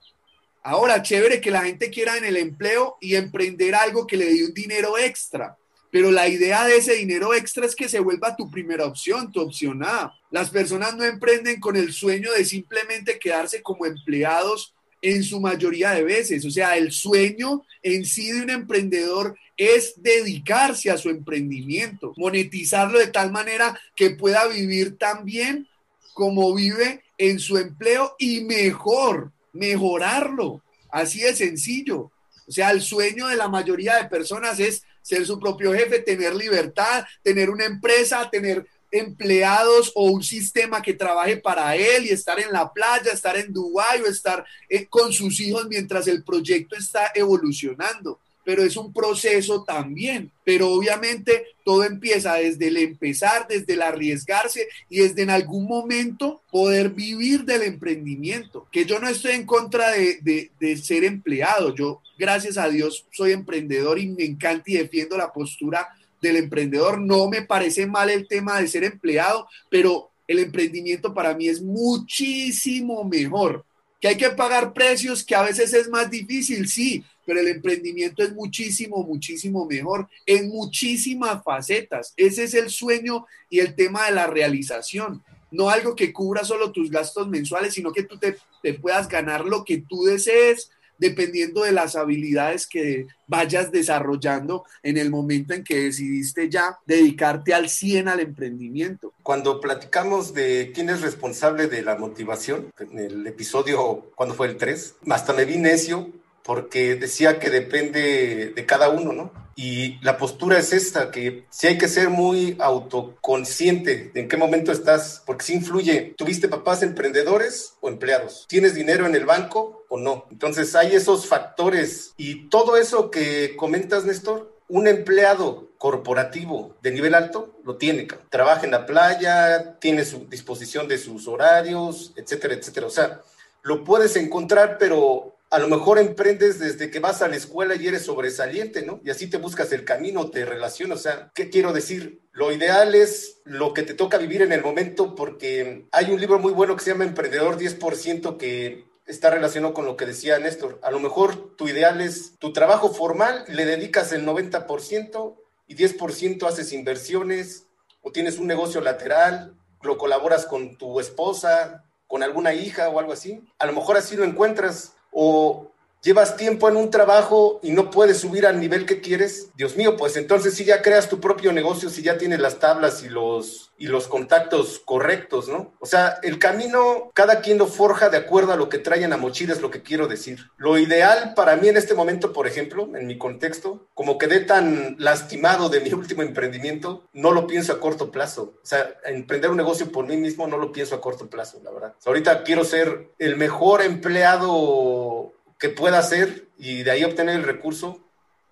Ahora, 0.63 1.01
chévere 1.01 1.41
que 1.41 1.49
la 1.49 1.63
gente 1.63 1.89
quiera 1.89 2.17
en 2.17 2.25
el 2.25 2.37
empleo 2.37 2.97
y 3.01 3.15
emprender 3.15 3.73
algo 3.73 4.05
que 4.05 4.17
le 4.17 4.25
dé 4.25 4.45
un 4.45 4.53
dinero 4.53 4.97
extra, 4.97 5.57
pero 5.91 6.09
la 6.09 6.27
idea 6.27 6.65
de 6.65 6.77
ese 6.77 6.95
dinero 6.95 7.33
extra 7.33 7.65
es 7.65 7.75
que 7.75 7.89
se 7.89 7.99
vuelva 7.99 8.35
tu 8.35 8.49
primera 8.49 8.85
opción, 8.85 9.31
tu 9.31 9.41
opción 9.41 9.83
A. 9.83 10.17
Las 10.31 10.49
personas 10.49 10.95
no 10.95 11.03
emprenden 11.03 11.59
con 11.59 11.75
el 11.75 11.91
sueño 11.91 12.31
de 12.31 12.45
simplemente 12.45 13.19
quedarse 13.19 13.61
como 13.61 13.85
empleados 13.85 14.73
en 15.01 15.23
su 15.23 15.41
mayoría 15.41 15.91
de 15.91 16.03
veces. 16.03 16.45
O 16.45 16.51
sea, 16.51 16.77
el 16.77 16.93
sueño 16.93 17.65
en 17.83 18.05
sí 18.05 18.31
de 18.31 18.41
un 18.41 18.49
emprendedor 18.49 19.37
es 19.57 19.93
dedicarse 19.97 20.89
a 20.89 20.97
su 20.97 21.09
emprendimiento, 21.09 22.13
monetizarlo 22.15 22.97
de 22.97 23.07
tal 23.07 23.31
manera 23.31 23.77
que 23.95 24.11
pueda 24.11 24.47
vivir 24.47 24.97
tan 24.97 25.25
bien 25.25 25.67
como 26.13 26.53
vive 26.53 27.03
en 27.17 27.39
su 27.39 27.57
empleo 27.57 28.15
y 28.17 28.41
mejor, 28.41 29.31
mejorarlo. 29.51 30.63
Así 30.89 31.21
de 31.21 31.35
sencillo. 31.35 32.11
O 32.47 32.51
sea, 32.51 32.71
el 32.71 32.81
sueño 32.81 33.27
de 33.27 33.35
la 33.35 33.47
mayoría 33.47 33.95
de 33.95 34.09
personas 34.09 34.59
es 34.59 34.83
ser 35.01 35.25
su 35.25 35.39
propio 35.39 35.73
jefe, 35.73 35.99
tener 35.99 36.35
libertad, 36.35 37.03
tener 37.23 37.49
una 37.49 37.65
empresa, 37.65 38.29
tener 38.29 38.65
empleados 38.91 39.91
o 39.95 40.11
un 40.11 40.21
sistema 40.21 40.81
que 40.81 40.93
trabaje 40.93 41.37
para 41.37 41.75
él 41.75 42.05
y 42.05 42.09
estar 42.09 42.39
en 42.39 42.51
la 42.51 42.71
playa, 42.71 43.11
estar 43.11 43.37
en 43.37 43.53
Dubái 43.53 44.01
o 44.01 44.07
estar 44.07 44.45
eh, 44.67 44.85
con 44.87 45.13
sus 45.13 45.39
hijos 45.39 45.67
mientras 45.69 46.07
el 46.07 46.23
proyecto 46.23 46.75
está 46.75 47.11
evolucionando. 47.15 48.19
Pero 48.43 48.63
es 48.63 48.75
un 48.77 48.91
proceso 48.91 49.63
también. 49.63 50.31
Pero 50.43 50.69
obviamente 50.69 51.45
todo 51.63 51.83
empieza 51.83 52.35
desde 52.35 52.67
el 52.67 52.77
empezar, 52.77 53.47
desde 53.47 53.73
el 53.73 53.81
arriesgarse 53.81 54.67
y 54.89 54.99
desde 54.99 55.21
en 55.21 55.29
algún 55.29 55.65
momento 55.65 56.41
poder 56.51 56.89
vivir 56.89 57.45
del 57.45 57.63
emprendimiento. 57.63 58.67
Que 58.71 58.85
yo 58.85 58.99
no 58.99 59.07
estoy 59.07 59.33
en 59.33 59.45
contra 59.45 59.91
de, 59.91 60.51
de 60.59 60.77
ser 60.77 61.03
empleado. 61.03 61.75
Yo, 61.75 62.01
gracias 62.17 62.57
a 62.57 62.69
Dios, 62.69 63.05
soy 63.11 63.31
emprendedor 63.31 63.99
y 63.99 64.07
me 64.07 64.25
encanta 64.25 64.71
y 64.71 64.73
defiendo 64.77 65.17
la 65.17 65.31
postura 65.31 65.87
del 66.21 66.37
emprendedor. 66.37 67.01
No 67.01 67.27
me 67.27 67.41
parece 67.41 67.85
mal 67.85 68.09
el 68.09 68.27
tema 68.27 68.59
de 68.59 68.67
ser 68.67 68.83
empleado, 68.83 69.47
pero 69.69 70.11
el 70.27 70.39
emprendimiento 70.39 71.13
para 71.13 71.33
mí 71.33 71.47
es 71.47 71.61
muchísimo 71.61 73.03
mejor. 73.03 73.65
Que 73.99 74.07
hay 74.07 74.17
que 74.17 74.29
pagar 74.29 74.73
precios, 74.73 75.23
que 75.23 75.35
a 75.35 75.43
veces 75.43 75.73
es 75.73 75.87
más 75.89 76.09
difícil, 76.09 76.67
sí, 76.67 77.03
pero 77.25 77.39
el 77.39 77.47
emprendimiento 77.47 78.23
es 78.23 78.33
muchísimo, 78.33 79.03
muchísimo 79.03 79.65
mejor 79.65 80.07
en 80.25 80.49
muchísimas 80.49 81.43
facetas. 81.43 82.13
Ese 82.17 82.43
es 82.43 82.53
el 82.53 82.69
sueño 82.69 83.25
y 83.49 83.59
el 83.59 83.75
tema 83.75 84.05
de 84.05 84.11
la 84.11 84.27
realización. 84.27 85.23
No 85.51 85.69
algo 85.69 85.95
que 85.95 86.13
cubra 86.13 86.45
solo 86.45 86.71
tus 86.71 86.89
gastos 86.89 87.27
mensuales, 87.27 87.73
sino 87.73 87.91
que 87.91 88.03
tú 88.03 88.17
te, 88.17 88.37
te 88.63 88.73
puedas 88.73 89.07
ganar 89.07 89.45
lo 89.45 89.65
que 89.65 89.83
tú 89.87 90.05
desees, 90.05 90.71
dependiendo 91.01 91.63
de 91.63 91.71
las 91.71 91.95
habilidades 91.95 92.67
que 92.67 93.07
vayas 93.25 93.71
desarrollando 93.71 94.65
en 94.83 94.97
el 94.97 95.09
momento 95.09 95.55
en 95.55 95.63
que 95.63 95.85
decidiste 95.85 96.47
ya 96.47 96.77
dedicarte 96.85 97.55
al 97.55 97.69
100 97.69 98.07
al 98.07 98.19
emprendimiento. 98.19 99.11
Cuando 99.23 99.59
platicamos 99.59 100.35
de 100.35 100.71
quién 100.75 100.91
es 100.91 101.01
responsable 101.01 101.67
de 101.67 101.81
la 101.81 101.95
motivación, 101.95 102.71
en 102.79 102.99
el 102.99 103.25
episodio, 103.25 104.11
cuando 104.13 104.35
fue 104.35 104.45
el 104.45 104.57
3, 104.57 104.97
hasta 105.09 105.33
me 105.33 105.45
vi 105.45 105.57
necio 105.57 106.11
porque 106.43 106.95
decía 106.95 107.39
que 107.39 107.49
depende 107.49 108.53
de 108.55 108.65
cada 108.65 108.89
uno, 108.89 109.13
¿no? 109.13 109.31
Y 109.55 109.99
la 110.03 110.17
postura 110.17 110.57
es 110.57 110.73
esta, 110.73 111.11
que 111.11 111.45
si 111.49 111.67
hay 111.67 111.77
que 111.77 111.87
ser 111.87 112.09
muy 112.09 112.55
autoconsciente 112.59 114.11
en 114.15 114.27
qué 114.27 114.37
momento 114.37 114.71
estás, 114.71 115.21
porque 115.25 115.45
si 115.45 115.53
influye, 115.53 116.15
¿tuviste 116.17 116.47
papás 116.47 116.81
emprendedores 116.83 117.73
o 117.81 117.89
empleados? 117.89 118.45
¿Tienes 118.47 118.73
dinero 118.73 119.05
en 119.05 119.13
el 119.13 119.25
banco 119.25 119.85
o 119.89 119.99
no? 119.99 120.25
Entonces 120.31 120.75
hay 120.75 120.95
esos 120.95 121.27
factores 121.27 122.13
y 122.17 122.49
todo 122.49 122.77
eso 122.77 123.11
que 123.11 123.55
comentas, 123.55 124.05
Néstor, 124.05 124.51
un 124.67 124.87
empleado 124.87 125.67
corporativo 125.77 126.75
de 126.81 126.91
nivel 126.91 127.13
alto 127.13 127.59
lo 127.65 127.75
tiene, 127.75 128.07
trabaja 128.29 128.63
en 128.63 128.71
la 128.71 128.85
playa, 128.85 129.77
tiene 129.79 130.05
su 130.05 130.27
disposición 130.29 130.87
de 130.87 130.97
sus 130.97 131.27
horarios, 131.27 132.13
etcétera, 132.15 132.53
etcétera. 132.53 132.87
O 132.87 132.89
sea, 132.89 133.21
lo 133.63 133.83
puedes 133.83 134.15
encontrar, 134.15 134.77
pero 134.79 135.35
a 135.51 135.59
lo 135.59 135.67
mejor 135.67 135.99
emprendes 135.99 136.59
desde 136.59 136.89
que 136.89 137.01
vas 137.01 137.21
a 137.21 137.27
la 137.27 137.35
escuela 137.35 137.75
y 137.75 137.85
eres 137.85 138.05
sobresaliente, 138.05 138.85
¿no? 138.85 139.01
Y 139.03 139.09
así 139.09 139.29
te 139.29 139.35
buscas 139.35 139.73
el 139.73 139.83
camino, 139.83 140.31
te 140.31 140.45
relacionas. 140.45 140.99
O 140.99 141.01
sea, 141.01 141.29
¿qué 141.35 141.49
quiero 141.49 141.73
decir? 141.73 142.21
Lo 142.31 142.53
ideal 142.53 142.95
es 142.95 143.41
lo 143.43 143.73
que 143.73 143.83
te 143.83 143.93
toca 143.93 144.17
vivir 144.17 144.41
en 144.41 144.53
el 144.53 144.61
momento, 144.61 145.13
porque 145.13 145.89
hay 145.91 146.09
un 146.09 146.21
libro 146.21 146.39
muy 146.39 146.53
bueno 146.53 146.77
que 146.77 146.85
se 146.85 146.91
llama 146.91 147.03
Emprendedor 147.03 147.57
10% 147.57 148.37
que 148.37 148.85
está 149.05 149.29
relacionado 149.29 149.73
con 149.73 149.85
lo 149.85 149.97
que 149.97 150.05
decía 150.05 150.39
Néstor. 150.39 150.79
A 150.83 150.89
lo 150.89 151.01
mejor 151.01 151.57
tu 151.57 151.67
ideal 151.67 151.99
es 151.99 152.37
tu 152.39 152.53
trabajo 152.53 152.93
formal, 152.93 153.43
le 153.49 153.65
dedicas 153.65 154.13
el 154.13 154.25
90% 154.25 155.35
y 155.67 155.75
10% 155.75 156.47
haces 156.47 156.71
inversiones 156.71 157.67
o 158.01 158.13
tienes 158.13 158.39
un 158.39 158.47
negocio 158.47 158.79
lateral, 158.79 159.57
lo 159.81 159.97
colaboras 159.97 160.45
con 160.45 160.77
tu 160.77 161.01
esposa, 161.01 161.83
con 162.07 162.23
alguna 162.23 162.53
hija 162.53 162.87
o 162.87 162.99
algo 162.99 163.11
así. 163.11 163.43
A 163.59 163.65
lo 163.65 163.73
mejor 163.73 163.97
así 163.97 164.15
lo 164.15 164.23
encuentras 164.23 164.93
o 165.11 165.67
llevas 166.01 166.35
tiempo 166.35 166.67
en 166.67 166.75
un 166.75 166.89
trabajo 166.89 167.59
y 167.63 167.71
no 167.71 167.91
puedes 167.91 168.17
subir 168.17 168.45
al 168.45 168.59
nivel 168.59 168.85
que 168.85 169.01
quieres, 169.01 169.49
Dios 169.55 169.75
mío, 169.77 169.95
pues 169.97 170.17
entonces 170.17 170.55
si 170.55 170.65
ya 170.65 170.81
creas 170.81 171.09
tu 171.09 171.19
propio 171.19 171.51
negocio, 171.53 171.89
si 171.89 172.01
ya 172.01 172.17
tienes 172.17 172.39
las 172.39 172.59
tablas 172.59 173.03
y 173.03 173.09
los, 173.09 173.71
y 173.77 173.87
los 173.87 174.07
contactos 174.07 174.79
correctos, 174.83 175.47
¿no? 175.47 175.73
O 175.79 175.85
sea, 175.85 176.19
el 176.23 176.39
camino, 176.39 177.11
cada 177.13 177.41
quien 177.41 177.57
lo 177.57 177.67
forja 177.67 178.09
de 178.09 178.17
acuerdo 178.17 178.53
a 178.53 178.55
lo 178.55 178.69
que 178.69 178.77
trae 178.77 179.03
en 179.03 179.09
la 179.09 179.17
mochila, 179.17 179.53
es 179.53 179.61
lo 179.61 179.71
que 179.71 179.81
quiero 179.81 180.07
decir. 180.07 180.51
Lo 180.57 180.77
ideal 180.77 181.33
para 181.35 181.55
mí 181.55 181.67
en 181.67 181.77
este 181.77 181.93
momento, 181.93 182.33
por 182.33 182.47
ejemplo, 182.47 182.89
en 182.95 183.07
mi 183.07 183.17
contexto, 183.17 183.87
como 183.93 184.17
quedé 184.17 184.41
tan 184.41 184.95
lastimado 184.99 185.69
de 185.69 185.79
mi 185.79 185.91
último 185.93 186.21
emprendimiento, 186.21 187.07
no 187.13 187.31
lo 187.31 187.47
pienso 187.47 187.73
a 187.73 187.79
corto 187.79 188.11
plazo. 188.11 188.53
O 188.61 188.65
sea, 188.65 188.95
emprender 189.05 189.49
un 189.49 189.57
negocio 189.57 189.91
por 189.91 190.07
mí 190.07 190.17
mismo 190.17 190.47
no 190.47 190.57
lo 190.57 190.71
pienso 190.71 190.95
a 190.95 191.01
corto 191.01 191.29
plazo, 191.29 191.59
la 191.63 191.71
verdad. 191.71 191.95
ahorita 192.05 192.43
quiero 192.43 192.63
ser 192.63 193.11
el 193.17 193.35
mejor 193.35 193.81
empleado 193.81 195.30
que 195.61 195.69
pueda 195.69 195.99
hacer 195.99 196.47
y 196.57 196.81
de 196.81 196.89
ahí 196.89 197.03
obtener 197.03 197.35
el 197.35 197.43
recurso 197.43 197.99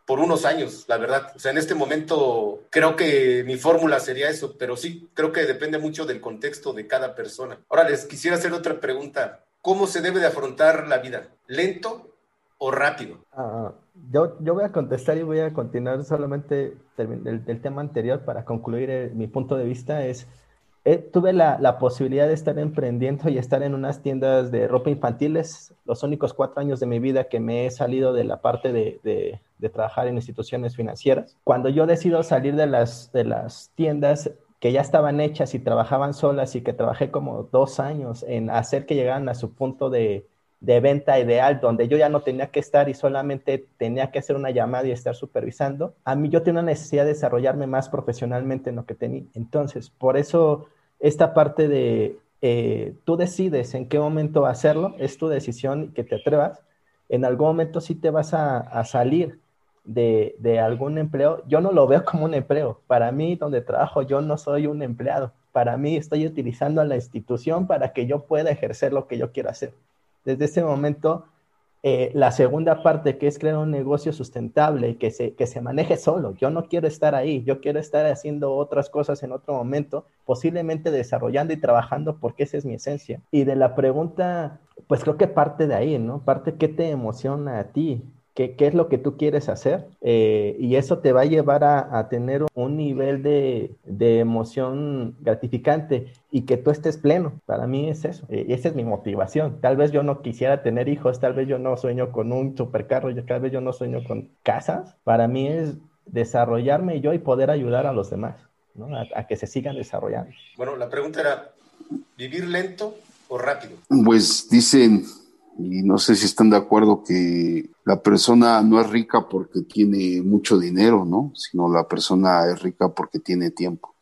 por 0.06 0.20
unos 0.20 0.46
años, 0.46 0.86
la 0.88 0.98
verdad. 0.98 1.34
O 1.36 1.40
sea, 1.40 1.52
en 1.52 1.58
este 1.58 1.74
momento 1.74 2.62
creo 2.70 2.96
que 2.96 3.44
mi 3.46 3.58
fórmula 3.58 4.00
sería 4.00 4.30
eso, 4.30 4.56
pero 4.60 4.78
sí, 4.78 5.10
creo 5.16 5.32
que 5.32 5.46
depende 5.46 5.80
mucho 5.80 6.06
del 6.06 6.22
contexto 6.22 6.72
de 6.72 6.86
cada 6.86 7.16
persona. 7.16 7.60
Ahora 7.68 7.90
les 7.90 8.06
quisiera 8.06 8.38
hacer 8.38 8.54
otra 8.54 8.80
pregunta. 8.80 9.44
¿Cómo 9.62 9.88
se 9.88 10.02
debe 10.02 10.20
de 10.20 10.28
afrontar 10.28 10.88
la 10.88 11.00
vida? 11.00 11.30
¿Lento 11.48 12.16
o 12.60 12.70
rápido? 12.70 13.26
Ah, 13.32 13.74
yo, 14.12 14.38
yo 14.40 14.54
voy 14.54 14.64
a 14.64 14.72
contestar 14.72 15.18
y 15.18 15.24
voy 15.24 15.40
a 15.40 15.52
continuar 15.52 16.04
solamente 16.04 16.78
del 16.96 17.62
tema 17.62 17.82
anterior 17.82 18.24
para 18.24 18.46
concluir 18.46 18.90
eh, 18.92 19.12
mi 19.16 19.26
punto 19.28 19.58
de 19.58 19.66
vista. 19.66 20.06
Es 20.06 20.28
eh, 20.92 20.98
tuve 20.98 21.34
la, 21.34 21.60
la, 21.60 21.78
posibilidad 21.78 22.28
de 22.28 22.34
estar 22.34 22.58
emprendiendo 22.58 23.30
y 23.30 23.38
estar 23.38 23.62
en 23.62 23.76
unas 23.76 24.02
tiendas 24.02 24.50
de 24.50 24.68
ropa 24.68 24.90
infantiles 24.90 25.72
los 25.86 26.02
únicos 26.02 26.34
cuatro 26.34 26.62
años 26.62 26.80
de 26.80 26.88
mi 26.88 26.98
vida 26.98 27.26
que 27.26 27.40
me 27.40 27.68
he 27.68 27.72
salido 27.72 28.12
de 28.12 28.24
la 28.24 28.42
parte 28.42 28.74
de, 28.74 29.00
de, 29.04 29.40
de 29.60 29.70
trabajar 29.70 30.08
en 30.08 30.16
instituciones 30.16 30.76
financieras. 30.76 31.38
Cuando 31.44 31.70
yo 31.70 31.86
decido 31.86 32.24
salir 32.24 32.56
de 32.56 32.66
las, 32.66 33.12
de 33.12 33.24
las 33.24 33.70
tiendas 33.76 34.32
que 34.60 34.72
ya 34.72 34.82
estaban 34.82 35.20
hechas 35.20 35.54
y 35.54 35.60
trabajaban 35.60 36.16
solas 36.16 36.56
y 36.56 36.62
que 36.62 36.74
trabajé 36.74 37.12
como 37.12 37.44
dos 37.44 37.80
años 37.80 38.26
en 38.28 38.50
hacer 38.50 38.88
que 38.88 38.96
llegaran 38.96 39.30
a 39.30 39.36
su 39.36 39.54
punto 39.54 39.92
de, 39.92 40.26
de 40.60 40.80
venta 40.80 41.20
ideal, 41.20 41.60
donde 41.62 41.88
yo 41.88 41.98
ya 41.98 42.10
no 42.10 42.22
tenía 42.22 42.48
que 42.48 42.60
estar 42.60 42.90
y 42.90 42.96
solamente 42.96 43.66
tenía 43.78 44.10
que 44.10 44.18
hacer 44.18 44.36
una 44.36 44.50
llamada 44.50 44.88
y 44.88 44.92
estar 44.92 45.16
supervisando, 45.16 45.94
a 46.04 46.16
mí 46.16 46.30
yo 46.30 46.42
tenía 46.42 46.62
una 46.62 46.72
necesidad 46.72 47.04
de 47.04 47.14
desarrollarme 47.14 47.68
más 47.68 47.90
profesionalmente 47.90 48.72
en 48.72 48.78
lo 48.78 48.86
que 48.86 48.96
tenía. 48.96 49.24
Entonces, 49.36 49.90
por 49.92 50.18
eso 50.18 50.68
esta 51.00 51.34
parte 51.34 51.68
de 51.68 52.18
eh, 52.42 52.96
tú 53.04 53.18
decides 53.18 53.74
en 53.74 53.88
qué 53.88 54.00
momento 54.00 54.46
hacerlo, 54.46 54.96
es 54.98 55.18
tu 55.18 55.28
decisión 55.28 55.92
que 55.94 56.04
te 56.04 56.16
atrevas. 56.16 56.62
En 57.10 57.26
algún 57.26 57.48
momento 57.48 57.82
sí 57.82 57.96
te 57.96 58.10
vas 58.12 58.34
a, 58.34 58.84
salir 58.86 59.40
de, 59.84 60.36
de, 60.40 60.60
algún 60.60 60.98
empleo. 60.98 61.44
Yo 61.48 61.62
no 61.62 61.72
lo 61.72 61.88
veo 61.88 62.06
como 62.06 62.26
un 62.26 62.34
empleo. 62.34 62.82
Para 62.88 63.12
mí, 63.12 63.36
donde 63.36 63.62
trabajo, 63.62 64.02
yo 64.04 64.22
no 64.22 64.38
soy 64.38 64.68
un 64.68 64.84
empleado. 64.84 65.34
Para 65.52 65.78
mí, 65.78 65.98
estoy 65.98 66.26
utilizando 66.26 66.82
a 66.82 66.86
la 66.86 66.96
institución 66.96 67.68
para 67.68 67.92
que 67.94 68.06
yo 68.06 68.26
pueda 68.26 68.52
ejercer 68.52 68.94
lo 68.94 69.08
que 69.08 69.18
yo 69.18 69.32
quiero 69.32 69.50
hacer. 69.50 69.74
Desde 70.24 70.46
ese 70.46 70.64
momento, 70.64 71.26
eh, 71.82 72.12
la 72.14 72.32
segunda 72.32 72.84
parte, 72.84 73.18
que 73.18 73.28
es 73.28 73.40
crear 73.40 73.58
un 73.58 73.72
negocio 73.72 74.12
sustentable, 74.12 74.98
que 74.98 75.12
se, 75.12 75.34
que 75.34 75.48
se 75.48 75.62
maneje 75.62 75.96
solo. 75.96 76.36
Yo 76.36 76.50
no 76.50 76.66
quiero 76.68 76.88
estar 76.88 77.16
ahí, 77.16 77.44
yo 77.44 77.62
quiero 77.62 77.80
estar 77.80 78.06
haciendo 78.06 78.54
otras 78.56 78.90
cosas 78.90 79.24
en 79.24 79.32
otro 79.32 79.54
momento, 79.54 80.06
posiblemente 80.26 80.92
desarrollando 80.92 81.54
y 81.54 81.58
trabajando 81.58 82.18
porque 82.18 82.44
esa 82.44 82.58
es 82.58 82.66
mi 82.66 82.74
esencia. 82.74 83.22
Y 83.32 83.46
de 83.46 83.56
la 83.56 83.76
pregunta, 83.76 84.60
pues 84.88 85.04
creo 85.04 85.18
que 85.18 85.28
parte 85.28 85.68
de 85.68 85.76
ahí, 85.76 85.98
¿no? 86.00 86.20
Parte 86.20 86.56
qué 86.56 86.68
te 86.68 86.90
emociona 86.90 87.60
a 87.60 87.66
ti, 87.66 88.04
qué, 88.48 88.68
es 88.68 88.74
lo 88.74 88.88
que 88.88 88.98
tú 88.98 89.18
quieres 89.18 89.50
hacer 89.50 89.88
eh, 90.02 90.56
y 90.60 90.76
eso 90.76 91.00
te 91.00 91.12
va 91.12 91.22
a 91.22 91.26
llevar 91.26 91.64
a, 91.64 92.08
tener 92.10 92.46
un 92.54 92.78
nivel 92.78 93.22
de, 93.22 93.76
emoción 94.20 95.16
gratificante 95.20 96.14
y 96.32 96.42
que 96.44 96.58
tú 96.58 96.72
estés 96.72 96.98
pleno. 96.98 97.34
Para 97.46 97.68
mí 97.68 97.90
es 97.90 98.06
eso, 98.06 98.26
eh, 98.30 98.46
esa 98.50 98.70
es 98.70 98.76
mi 98.76 98.84
motivación. 98.84 99.60
Tal 99.62 99.78
vez 99.78 99.92
yo 99.92 100.04
no 100.04 100.22
quisiera 100.22 100.64
tener 100.64 100.88
hijos, 100.88 101.20
tal 101.20 101.34
vez 101.34 101.48
yo 101.48 101.60
no 101.60 101.76
sueño 101.78 102.12
con 102.12 102.32
un 102.32 102.56
supercarro, 102.56 103.14
tal 103.26 103.42
vez 103.42 103.52
yo 103.52 103.62
no 103.62 103.74
sueño 103.74 104.04
con 104.08 104.30
casas. 104.44 104.96
Para 105.04 105.28
mí 105.28 105.48
es 105.48 105.76
desarrollarme 106.06 107.02
yo 107.02 107.14
y 107.14 107.20
poder 107.20 107.52
ayudar 107.52 107.86
a 107.86 107.94
los 107.94 108.10
demás, 108.10 108.36
¿no? 108.74 108.88
a 108.98 109.28
que 109.28 109.36
se 109.36 109.48
sigan 109.48 109.76
desarrollando. 109.76 110.32
Bueno, 110.58 110.76
la 110.76 110.90
pregunta 110.90 111.22
era, 111.22 111.52
¿vivir 112.18 112.48
lento 112.48 112.96
o 113.28 113.38
rápido? 113.38 113.74
Pues 114.06 114.50
dicen 114.50 115.04
y 115.60 115.84
no 115.84 115.98
sé 115.98 116.16
si 116.16 116.26
están 116.26 116.50
de 116.50 116.56
acuerdo 116.56 117.04
que 117.04 117.70
la 117.84 118.02
persona 118.02 118.62
no 118.62 118.80
es 118.80 118.90
rica 118.90 119.28
porque 119.28 119.62
tiene 119.64 120.22
mucho 120.22 120.58
dinero, 120.58 121.04
¿no? 121.04 121.34
Sino 121.36 121.68
la 121.68 121.86
persona 121.86 122.50
es 122.50 122.62
rica 122.62 122.88
porque 122.90 123.20
tiene 123.20 123.52
tiempo. 123.52 123.94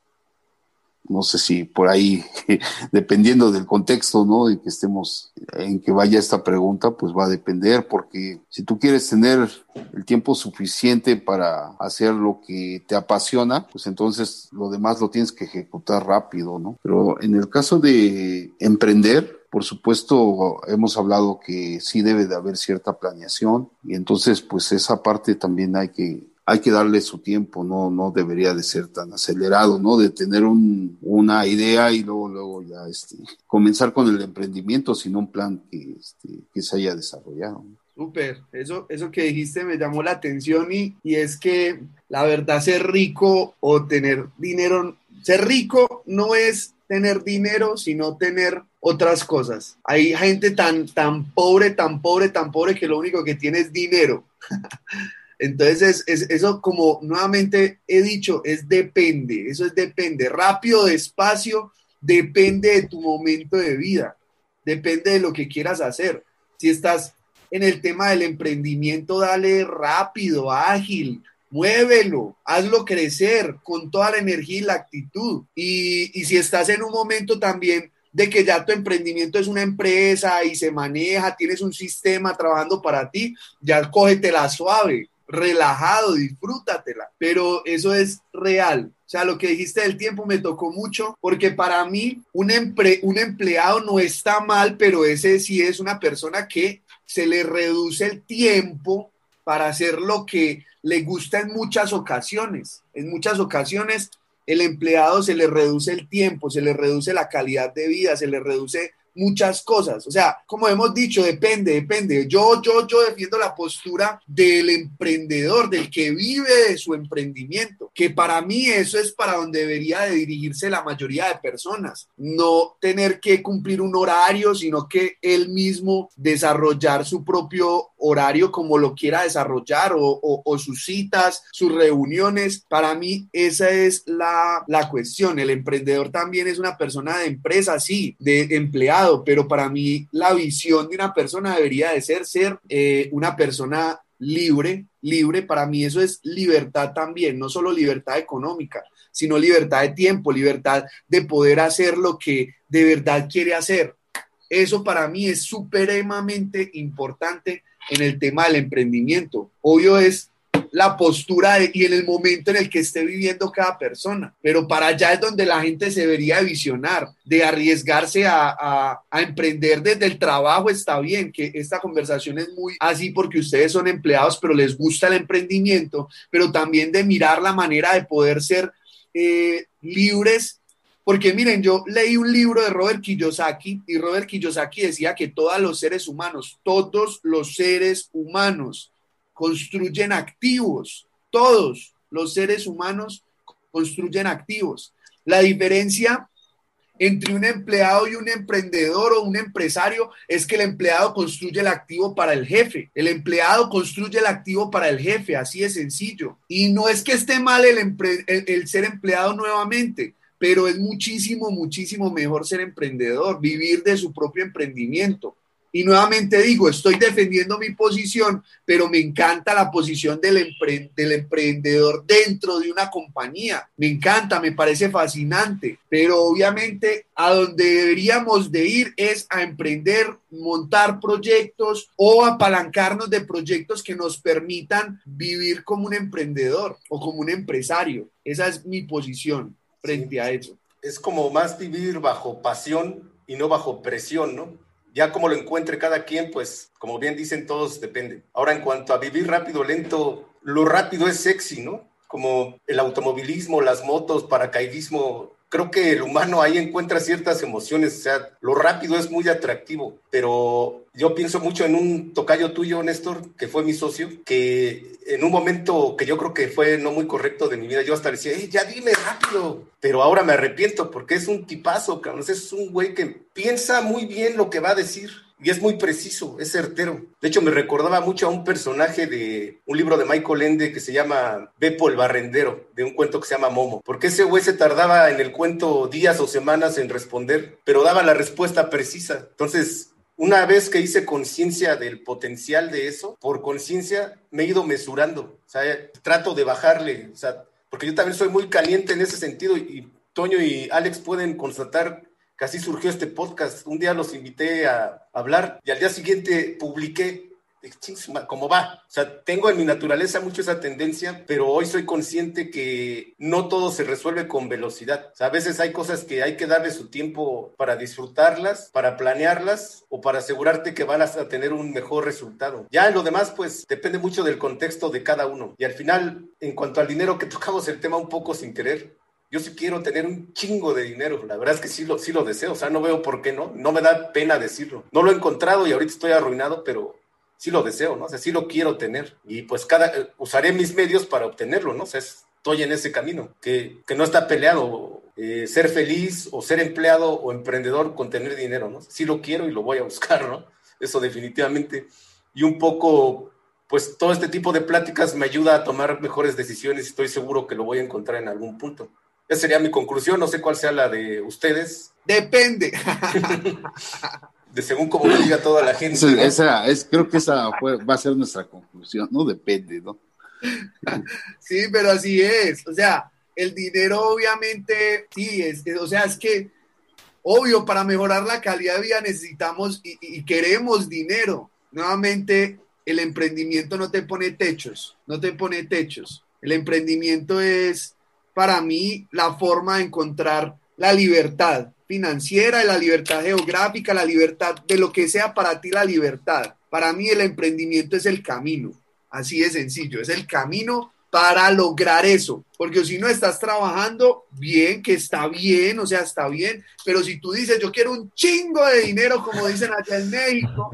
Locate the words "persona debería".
141.14-141.92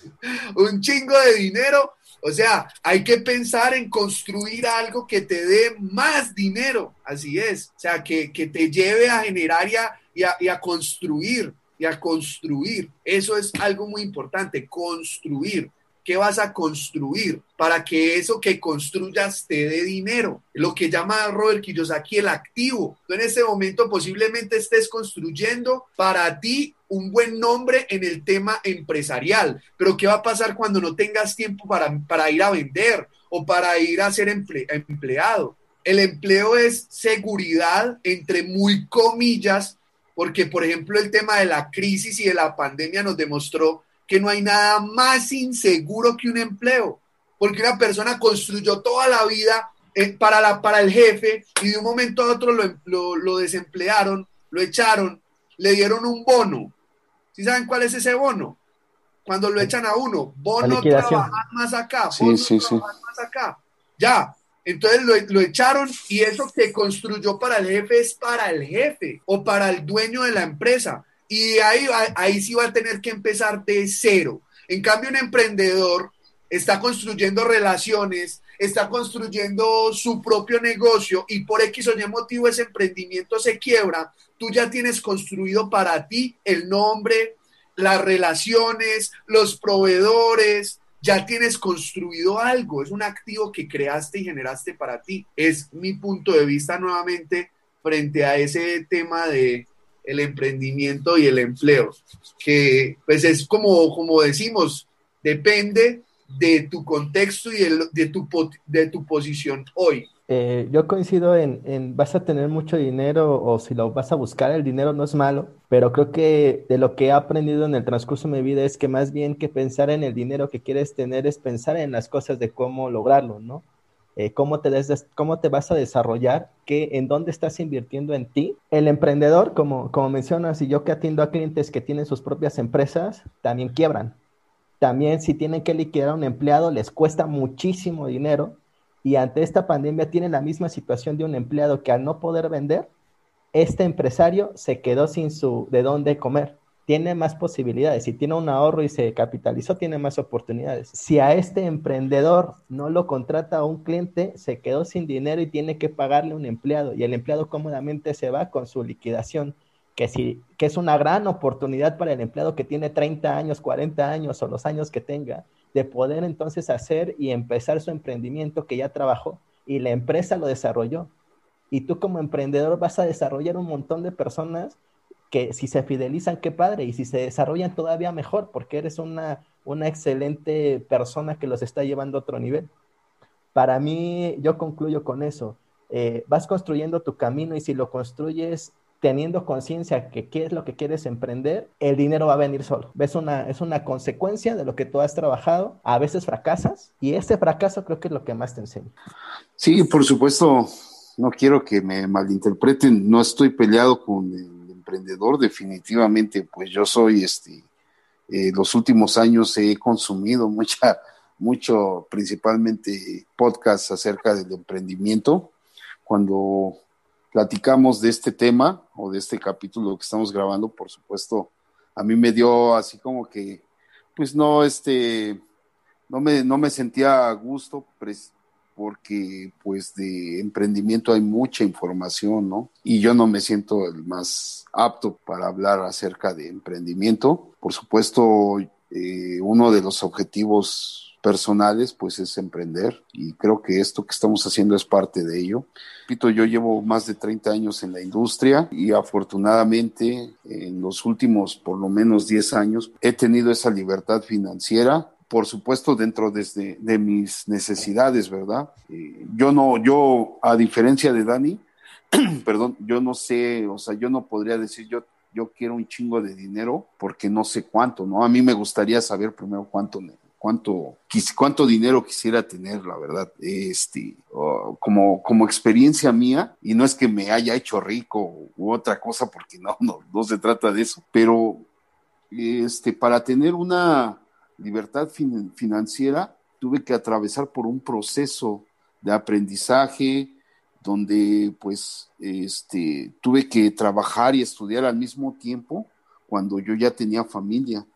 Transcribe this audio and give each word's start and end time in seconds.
un 0.54 0.80
chingo 0.80 1.20
de 1.20 1.34
dinero, 1.34 1.92
o 2.24 2.30
sea, 2.30 2.72
hay 2.82 3.02
que 3.02 3.18
pensar 3.18 3.74
en 3.74 3.90
construir 3.90 4.64
algo 4.64 5.06
que 5.06 5.22
te 5.22 5.44
dé 5.44 5.74
más 5.80 6.34
dinero, 6.34 6.94
así 7.04 7.36
es, 7.38 7.72
o 7.76 7.80
sea, 7.80 8.02
que, 8.02 8.32
que 8.32 8.46
te 8.46 8.70
lleve 8.70 9.10
a 9.10 9.24
generar 9.24 9.68
ya 9.68 9.98
y 10.14 10.48
a, 10.48 10.60
construir, 10.60 11.52
y 11.78 11.84
a 11.84 11.98
construir. 11.98 12.90
Eso 13.04 13.36
es 13.36 13.52
algo 13.58 13.88
muy 13.88 14.02
importante, 14.02 14.66
construir. 14.66 15.70
¿Qué 16.04 16.16
vas 16.16 16.38
a 16.38 16.52
construir 16.52 17.40
para 17.56 17.84
que 17.84 18.16
eso 18.16 18.40
que 18.40 18.58
construyas 18.58 19.46
te 19.46 19.68
dé 19.68 19.84
dinero? 19.84 20.42
Lo 20.52 20.74
que 20.74 20.90
llama 20.90 21.28
Robert 21.28 21.62
Kiyosaki 21.62 22.18
el 22.18 22.28
activo. 22.28 22.98
Tú 23.06 23.14
en 23.14 23.20
este 23.20 23.44
momento 23.44 23.88
posiblemente 23.88 24.56
estés 24.56 24.88
construyendo 24.88 25.84
para 25.96 26.40
ti 26.40 26.74
un 26.88 27.10
buen 27.10 27.38
nombre 27.38 27.86
en 27.88 28.04
el 28.04 28.24
tema 28.24 28.60
empresarial, 28.64 29.62
pero 29.78 29.96
¿qué 29.96 30.06
va 30.06 30.14
a 30.14 30.22
pasar 30.22 30.54
cuando 30.54 30.80
no 30.80 30.94
tengas 30.94 31.34
tiempo 31.34 31.66
para, 31.66 31.98
para 32.06 32.30
ir 32.30 32.42
a 32.42 32.50
vender 32.50 33.08
o 33.30 33.46
para 33.46 33.78
ir 33.78 34.02
a 34.02 34.12
ser 34.12 34.28
empleado? 34.28 35.56
El 35.84 35.98
empleo 36.00 36.56
es 36.56 36.86
seguridad, 36.90 37.98
entre 38.04 38.42
muy 38.42 38.86
comillas, 38.88 39.78
porque 40.14 40.46
por 40.46 40.64
ejemplo 40.64 40.98
el 40.98 41.10
tema 41.10 41.38
de 41.38 41.46
la 41.46 41.70
crisis 41.70 42.20
y 42.20 42.24
de 42.24 42.34
la 42.34 42.54
pandemia 42.54 43.02
nos 43.02 43.16
demostró 43.16 43.84
que 44.12 44.20
no 44.20 44.28
hay 44.28 44.42
nada 44.42 44.78
más 44.80 45.32
inseguro 45.32 46.18
que 46.18 46.28
un 46.28 46.36
empleo, 46.36 47.00
porque 47.38 47.62
una 47.62 47.78
persona 47.78 48.18
construyó 48.18 48.82
toda 48.82 49.08
la 49.08 49.24
vida 49.24 49.70
eh, 49.94 50.12
para, 50.12 50.38
la, 50.38 50.60
para 50.60 50.82
el 50.82 50.92
jefe 50.92 51.46
y 51.62 51.70
de 51.70 51.78
un 51.78 51.84
momento 51.84 52.22
a 52.22 52.32
otro 52.34 52.52
lo, 52.52 53.16
lo, 53.16 53.38
desemplearon, 53.38 54.28
lo 54.50 54.60
echaron, 54.60 55.18
le 55.56 55.72
dieron 55.72 56.04
un 56.04 56.24
bono. 56.24 56.70
¿Sí 57.32 57.42
saben 57.42 57.64
cuál 57.64 57.84
es 57.84 57.94
ese 57.94 58.12
bono? 58.12 58.58
Cuando 59.24 59.48
lo 59.48 59.62
echan 59.62 59.86
a 59.86 59.94
uno, 59.94 60.34
bono 60.36 60.82
trabajar 60.82 61.30
más 61.52 61.72
acá, 61.72 62.10
bono 62.20 62.36
trabajar 62.36 63.00
más 63.06 63.18
acá. 63.18 63.58
Ya, 63.98 64.36
entonces 64.62 65.00
lo, 65.30 65.40
echaron 65.40 65.88
y 66.10 66.20
eso 66.20 66.52
que 66.54 66.70
construyó 66.70 67.38
para 67.38 67.56
el 67.56 67.66
jefe 67.66 67.98
es 67.98 68.12
para 68.12 68.50
el 68.50 68.62
jefe 68.66 69.22
o 69.24 69.42
para 69.42 69.70
el 69.70 69.86
dueño 69.86 70.24
de 70.24 70.32
la 70.32 70.42
empresa. 70.42 71.02
Y 71.28 71.58
ahí, 71.58 71.86
ahí 72.14 72.40
sí 72.42 72.54
va 72.54 72.66
a 72.66 72.72
tener 72.72 73.00
que 73.00 73.10
empezar 73.10 73.64
de 73.64 73.88
cero. 73.88 74.42
En 74.68 74.82
cambio, 74.82 75.10
un 75.10 75.16
emprendedor 75.16 76.12
está 76.48 76.78
construyendo 76.80 77.44
relaciones, 77.44 78.42
está 78.58 78.88
construyendo 78.88 79.92
su 79.92 80.20
propio 80.20 80.60
negocio 80.60 81.24
y 81.28 81.44
por 81.44 81.62
X 81.62 81.88
o 81.88 81.98
Y 81.98 82.06
motivo 82.06 82.46
ese 82.46 82.62
emprendimiento 82.62 83.38
se 83.38 83.58
quiebra, 83.58 84.12
tú 84.36 84.50
ya 84.50 84.68
tienes 84.68 85.00
construido 85.00 85.70
para 85.70 86.06
ti 86.06 86.36
el 86.44 86.68
nombre, 86.68 87.36
las 87.76 88.00
relaciones, 88.02 89.12
los 89.26 89.58
proveedores, 89.58 90.78
ya 91.00 91.26
tienes 91.26 91.58
construido 91.58 92.38
algo, 92.38 92.82
es 92.82 92.90
un 92.90 93.02
activo 93.02 93.50
que 93.50 93.66
creaste 93.66 94.20
y 94.20 94.24
generaste 94.24 94.74
para 94.74 95.02
ti. 95.02 95.26
Es 95.34 95.72
mi 95.72 95.94
punto 95.94 96.32
de 96.32 96.46
vista 96.46 96.78
nuevamente 96.78 97.50
frente 97.82 98.24
a 98.24 98.36
ese 98.36 98.86
tema 98.88 99.26
de 99.26 99.66
el 100.04 100.20
emprendimiento 100.20 101.16
y 101.18 101.26
el 101.26 101.38
empleo, 101.38 101.90
que 102.38 102.96
pues 103.06 103.24
es 103.24 103.46
como, 103.46 103.94
como 103.94 104.20
decimos, 104.22 104.86
depende 105.22 106.02
de 106.38 106.68
tu 106.70 106.84
contexto 106.84 107.52
y 107.52 107.58
de, 107.92 108.06
tu, 108.06 108.28
de 108.66 108.88
tu 108.88 109.04
posición 109.04 109.64
hoy. 109.74 110.06
Eh, 110.28 110.68
yo 110.70 110.86
coincido 110.86 111.36
en, 111.36 111.60
en, 111.64 111.94
vas 111.94 112.14
a 112.14 112.24
tener 112.24 112.48
mucho 112.48 112.76
dinero 112.76 113.42
o 113.42 113.58
si 113.58 113.74
lo 113.74 113.92
vas 113.92 114.12
a 114.12 114.14
buscar, 114.14 114.50
el 114.52 114.64
dinero 114.64 114.92
no 114.92 115.04
es 115.04 115.14
malo, 115.14 115.48
pero 115.68 115.92
creo 115.92 116.10
que 116.10 116.64
de 116.68 116.78
lo 116.78 116.96
que 116.96 117.06
he 117.06 117.12
aprendido 117.12 117.66
en 117.66 117.74
el 117.74 117.84
transcurso 117.84 118.28
de 118.28 118.40
mi 118.40 118.42
vida 118.42 118.64
es 118.64 118.78
que 118.78 118.88
más 118.88 119.12
bien 119.12 119.34
que 119.34 119.48
pensar 119.48 119.90
en 119.90 120.04
el 120.04 120.14
dinero 120.14 120.48
que 120.48 120.62
quieres 120.62 120.94
tener 120.94 121.26
es 121.26 121.38
pensar 121.38 121.76
en 121.76 121.92
las 121.92 122.08
cosas 122.08 122.38
de 122.38 122.50
cómo 122.50 122.88
lograrlo, 122.88 123.40
¿no? 123.40 123.62
Eh, 124.14 124.32
cómo, 124.32 124.60
te 124.60 124.70
cómo 125.14 125.38
te 125.38 125.48
vas 125.48 125.70
a 125.70 125.74
desarrollar, 125.74 126.50
qué, 126.66 126.90
en 126.92 127.08
dónde 127.08 127.30
estás 127.30 127.60
invirtiendo 127.60 128.12
en 128.12 128.26
ti. 128.26 128.56
El 128.70 128.88
emprendedor, 128.88 129.54
como, 129.54 129.90
como 129.90 130.10
mencionas, 130.10 130.60
y 130.60 130.68
yo 130.68 130.84
que 130.84 130.92
atiendo 130.92 131.22
a 131.22 131.30
clientes 131.30 131.70
que 131.70 131.80
tienen 131.80 132.04
sus 132.04 132.20
propias 132.20 132.58
empresas, 132.58 133.22
también 133.40 133.70
quiebran. 133.70 134.14
También 134.78 135.22
si 135.22 135.32
tienen 135.32 135.62
que 135.62 135.74
liquidar 135.74 136.10
a 136.10 136.14
un 136.14 136.24
empleado, 136.24 136.70
les 136.70 136.90
cuesta 136.90 137.26
muchísimo 137.26 138.06
dinero 138.06 138.56
y 139.04 139.16
ante 139.16 139.42
esta 139.42 139.66
pandemia 139.66 140.10
tiene 140.10 140.28
la 140.28 140.40
misma 140.40 140.68
situación 140.68 141.16
de 141.16 141.24
un 141.24 141.34
empleado 141.34 141.82
que 141.82 141.92
al 141.92 142.04
no 142.04 142.20
poder 142.20 142.48
vender, 142.48 142.88
este 143.52 143.84
empresario 143.84 144.52
se 144.54 144.80
quedó 144.80 145.08
sin 145.08 145.30
su 145.30 145.68
de 145.70 145.82
dónde 145.82 146.16
comer. 146.16 146.56
Tiene 146.84 147.14
más 147.14 147.34
posibilidades. 147.34 148.04
Si 148.04 148.12
tiene 148.12 148.34
un 148.34 148.48
ahorro 148.48 148.82
y 148.82 148.88
se 148.88 149.14
capitalizó, 149.14 149.76
tiene 149.76 149.98
más 149.98 150.18
oportunidades. 150.18 150.90
Si 150.92 151.18
a 151.20 151.34
este 151.34 151.64
emprendedor 151.64 152.54
no 152.68 152.90
lo 152.90 153.06
contrata 153.06 153.64
un 153.64 153.84
cliente, 153.84 154.32
se 154.36 154.60
quedó 154.60 154.84
sin 154.84 155.06
dinero 155.06 155.40
y 155.40 155.46
tiene 155.46 155.78
que 155.78 155.88
pagarle 155.88 156.34
un 156.34 156.44
empleado. 156.44 156.94
Y 156.94 157.04
el 157.04 157.14
empleado 157.14 157.48
cómodamente 157.48 158.14
se 158.14 158.30
va 158.30 158.50
con 158.50 158.66
su 158.66 158.82
liquidación, 158.82 159.54
que, 159.94 160.08
si, 160.08 160.42
que 160.56 160.66
es 160.66 160.76
una 160.76 160.98
gran 160.98 161.26
oportunidad 161.26 161.98
para 161.98 162.12
el 162.12 162.20
empleado 162.20 162.54
que 162.54 162.64
tiene 162.64 162.90
30 162.90 163.36
años, 163.36 163.60
40 163.60 164.10
años 164.10 164.42
o 164.42 164.48
los 164.48 164.66
años 164.66 164.90
que 164.90 165.00
tenga 165.00 165.44
de 165.74 165.84
poder 165.84 166.24
entonces 166.24 166.70
hacer 166.70 167.14
y 167.18 167.30
empezar 167.30 167.80
su 167.80 167.90
emprendimiento 167.90 168.66
que 168.66 168.76
ya 168.76 168.90
trabajó 168.90 169.38
y 169.66 169.78
la 169.78 169.90
empresa 169.90 170.36
lo 170.36 170.46
desarrolló. 170.46 171.08
Y 171.70 171.82
tú 171.82 171.98
como 171.98 172.18
emprendedor 172.18 172.78
vas 172.78 172.98
a 172.98 173.06
desarrollar 173.06 173.56
un 173.56 173.66
montón 173.66 174.02
de 174.02 174.12
personas 174.12 174.76
que 175.32 175.54
si 175.54 175.66
se 175.66 175.82
fidelizan, 175.82 176.36
qué 176.36 176.50
padre, 176.50 176.84
y 176.84 176.92
si 176.92 177.06
se 177.06 177.16
desarrollan 177.16 177.74
todavía 177.74 178.12
mejor, 178.12 178.50
porque 178.52 178.76
eres 178.76 178.98
una, 178.98 179.42
una 179.64 179.88
excelente 179.88 180.84
persona 180.90 181.38
que 181.38 181.46
los 181.46 181.62
está 181.62 181.84
llevando 181.84 182.18
a 182.18 182.20
otro 182.20 182.38
nivel. 182.38 182.68
Para 183.54 183.80
mí, 183.80 184.36
yo 184.40 184.58
concluyo 184.58 185.04
con 185.04 185.22
eso. 185.22 185.56
Eh, 185.88 186.22
vas 186.26 186.46
construyendo 186.46 187.00
tu 187.00 187.16
camino 187.16 187.56
y 187.56 187.62
si 187.62 187.72
lo 187.72 187.90
construyes 187.90 188.74
teniendo 189.00 189.46
conciencia 189.46 190.10
que 190.10 190.28
qué 190.28 190.44
es 190.44 190.52
lo 190.52 190.64
que 190.64 190.76
quieres 190.76 191.06
emprender, 191.06 191.70
el 191.80 191.96
dinero 191.96 192.26
va 192.26 192.34
a 192.34 192.36
venir 192.36 192.62
solo. 192.62 192.90
¿Ves? 192.92 193.14
Una, 193.14 193.48
es 193.48 193.62
una 193.62 193.84
consecuencia 193.84 194.54
de 194.54 194.66
lo 194.66 194.76
que 194.76 194.84
tú 194.84 195.00
has 195.00 195.14
trabajado. 195.14 195.80
A 195.82 195.98
veces 195.98 196.26
fracasas 196.26 196.92
y 197.00 197.14
ese 197.14 197.38
fracaso 197.38 197.86
creo 197.86 198.00
que 198.00 198.08
es 198.08 198.12
lo 198.12 198.24
que 198.24 198.34
más 198.34 198.54
te 198.54 198.60
enseña. 198.60 198.90
Sí, 199.56 199.82
por 199.84 200.04
supuesto, 200.04 200.66
no 201.16 201.30
quiero 201.30 201.64
que 201.64 201.80
me 201.80 202.06
malinterpreten, 202.06 203.08
no 203.08 203.22
estoy 203.22 203.48
peleado 203.48 204.04
con 204.04 204.30
el 204.34 204.61
emprendedor, 204.92 205.38
definitivamente, 205.38 206.42
pues 206.42 206.70
yo 206.70 206.84
soy 206.84 207.24
este, 207.24 207.64
eh, 208.28 208.52
los 208.54 208.74
últimos 208.74 209.16
años 209.16 209.56
he 209.56 209.76
consumido 209.76 210.48
mucha, 210.48 211.00
mucho, 211.38 212.06
principalmente 212.10 213.26
podcasts 213.36 213.90
acerca 213.90 214.34
del 214.34 214.52
emprendimiento. 214.52 215.50
Cuando 216.04 216.74
platicamos 217.32 218.00
de 218.00 218.10
este 218.10 218.32
tema 218.32 218.82
o 218.94 219.10
de 219.10 219.18
este 219.18 219.38
capítulo 219.38 219.96
que 219.96 220.02
estamos 220.02 220.32
grabando, 220.32 220.68
por 220.68 220.90
supuesto, 220.90 221.50
a 221.94 222.02
mí 222.02 222.14
me 222.16 222.32
dio 222.32 222.74
así 222.74 222.98
como 222.98 223.24
que, 223.24 223.62
pues 224.14 224.34
no, 224.34 224.62
este, 224.62 225.40
no 226.08 226.20
me, 226.20 226.44
no 226.44 226.58
me 226.58 226.70
sentía 226.70 227.28
a 227.28 227.32
gusto 227.32 227.86
porque 228.82 229.52
pues 229.62 229.94
de 229.94 230.40
emprendimiento 230.40 231.12
hay 231.12 231.20
mucha 231.20 231.62
información, 231.62 232.48
¿no? 232.48 232.68
Y 232.82 232.98
yo 232.98 233.14
no 233.14 233.28
me 233.28 233.40
siento 233.40 233.86
el 233.86 234.02
más 234.02 234.64
apto 234.72 235.20
para 235.24 235.46
hablar 235.46 235.78
acerca 235.82 236.34
de 236.34 236.48
emprendimiento. 236.48 237.52
Por 237.60 237.72
supuesto, 237.72 238.58
eh, 238.90 239.38
uno 239.40 239.70
de 239.70 239.82
los 239.82 240.02
objetivos 240.02 241.16
personales, 241.22 241.92
pues 241.92 242.18
es 242.18 242.36
emprender 242.38 243.00
y 243.12 243.34
creo 243.34 243.62
que 243.62 243.78
esto 243.78 244.04
que 244.04 244.10
estamos 244.10 244.44
haciendo 244.48 244.74
es 244.74 244.84
parte 244.84 245.22
de 245.22 245.38
ello. 245.38 245.64
Repito, 246.08 246.28
yo 246.30 246.44
llevo 246.44 246.82
más 246.82 247.06
de 247.06 247.14
30 247.14 247.52
años 247.52 247.84
en 247.84 247.92
la 247.92 248.00
industria 248.00 248.66
y 248.72 248.90
afortunadamente 248.90 250.34
en 250.44 250.80
los 250.80 251.04
últimos 251.04 251.54
por 251.54 251.78
lo 251.78 251.88
menos 251.88 252.26
10 252.26 252.52
años 252.54 252.90
he 253.00 253.12
tenido 253.12 253.52
esa 253.52 253.70
libertad 253.70 254.22
financiera 254.22 255.08
por 255.32 255.46
supuesto 255.46 255.96
dentro 255.96 256.30
desde 256.30 256.76
de 256.78 256.98
mis 256.98 257.48
necesidades, 257.48 258.28
¿verdad? 258.28 258.68
Eh, 258.90 259.24
yo 259.34 259.50
no, 259.50 259.82
yo 259.82 260.38
a 260.42 260.54
diferencia 260.56 261.10
de 261.10 261.24
Dani, 261.24 261.58
perdón, 262.44 262.76
yo 262.80 263.00
no 263.00 263.14
sé, 263.14 263.66
o 263.66 263.78
sea, 263.78 263.94
yo 263.94 264.10
no 264.10 264.26
podría 264.26 264.58
decir 264.58 264.86
yo 264.88 265.04
yo 265.32 265.50
quiero 265.56 265.76
un 265.76 265.88
chingo 265.88 266.20
de 266.20 266.34
dinero 266.34 266.86
porque 266.98 267.30
no 267.30 267.44
sé 267.44 267.64
cuánto, 267.64 268.04
¿no? 268.04 268.22
A 268.22 268.28
mí 268.28 268.42
me 268.42 268.52
gustaría 268.52 269.00
saber 269.00 269.32
primero 269.32 269.66
cuánto 269.70 270.00
cuánto 270.36 270.98
cuánto 271.34 271.66
dinero 271.66 272.04
quisiera 272.04 272.46
tener, 272.46 272.84
la 272.84 272.98
verdad, 272.98 273.32
este, 273.40 274.14
como 274.78 275.22
como 275.22 275.46
experiencia 275.46 276.12
mía 276.12 276.54
y 276.60 276.74
no 276.74 276.84
es 276.84 276.94
que 276.94 277.08
me 277.08 277.30
haya 277.30 277.54
hecho 277.54 277.80
rico 277.80 278.34
u 278.54 278.70
otra 278.70 279.00
cosa 279.00 279.30
porque 279.30 279.58
no 279.58 279.78
no 279.80 280.00
no 280.12 280.24
se 280.24 280.36
trata 280.36 280.70
de 280.70 280.82
eso, 280.82 281.02
pero 281.10 281.56
este 282.30 282.92
para 282.92 283.24
tener 283.24 283.54
una 283.54 284.18
libertad 284.62 285.08
financiera, 285.08 286.36
tuve 286.58 286.82
que 286.84 286.94
atravesar 286.94 287.48
por 287.48 287.66
un 287.66 287.80
proceso 287.80 288.64
de 289.00 289.12
aprendizaje 289.12 290.30
donde 290.82 291.54
pues 291.60 292.10
este, 292.18 293.12
tuve 293.20 293.48
que 293.48 293.70
trabajar 293.70 294.34
y 294.34 294.42
estudiar 294.42 294.84
al 294.84 294.96
mismo 294.96 295.36
tiempo 295.38 295.86
cuando 296.26 296.58
yo 296.58 296.74
ya 296.74 296.90
tenía 296.90 297.24
familia. 297.24 297.86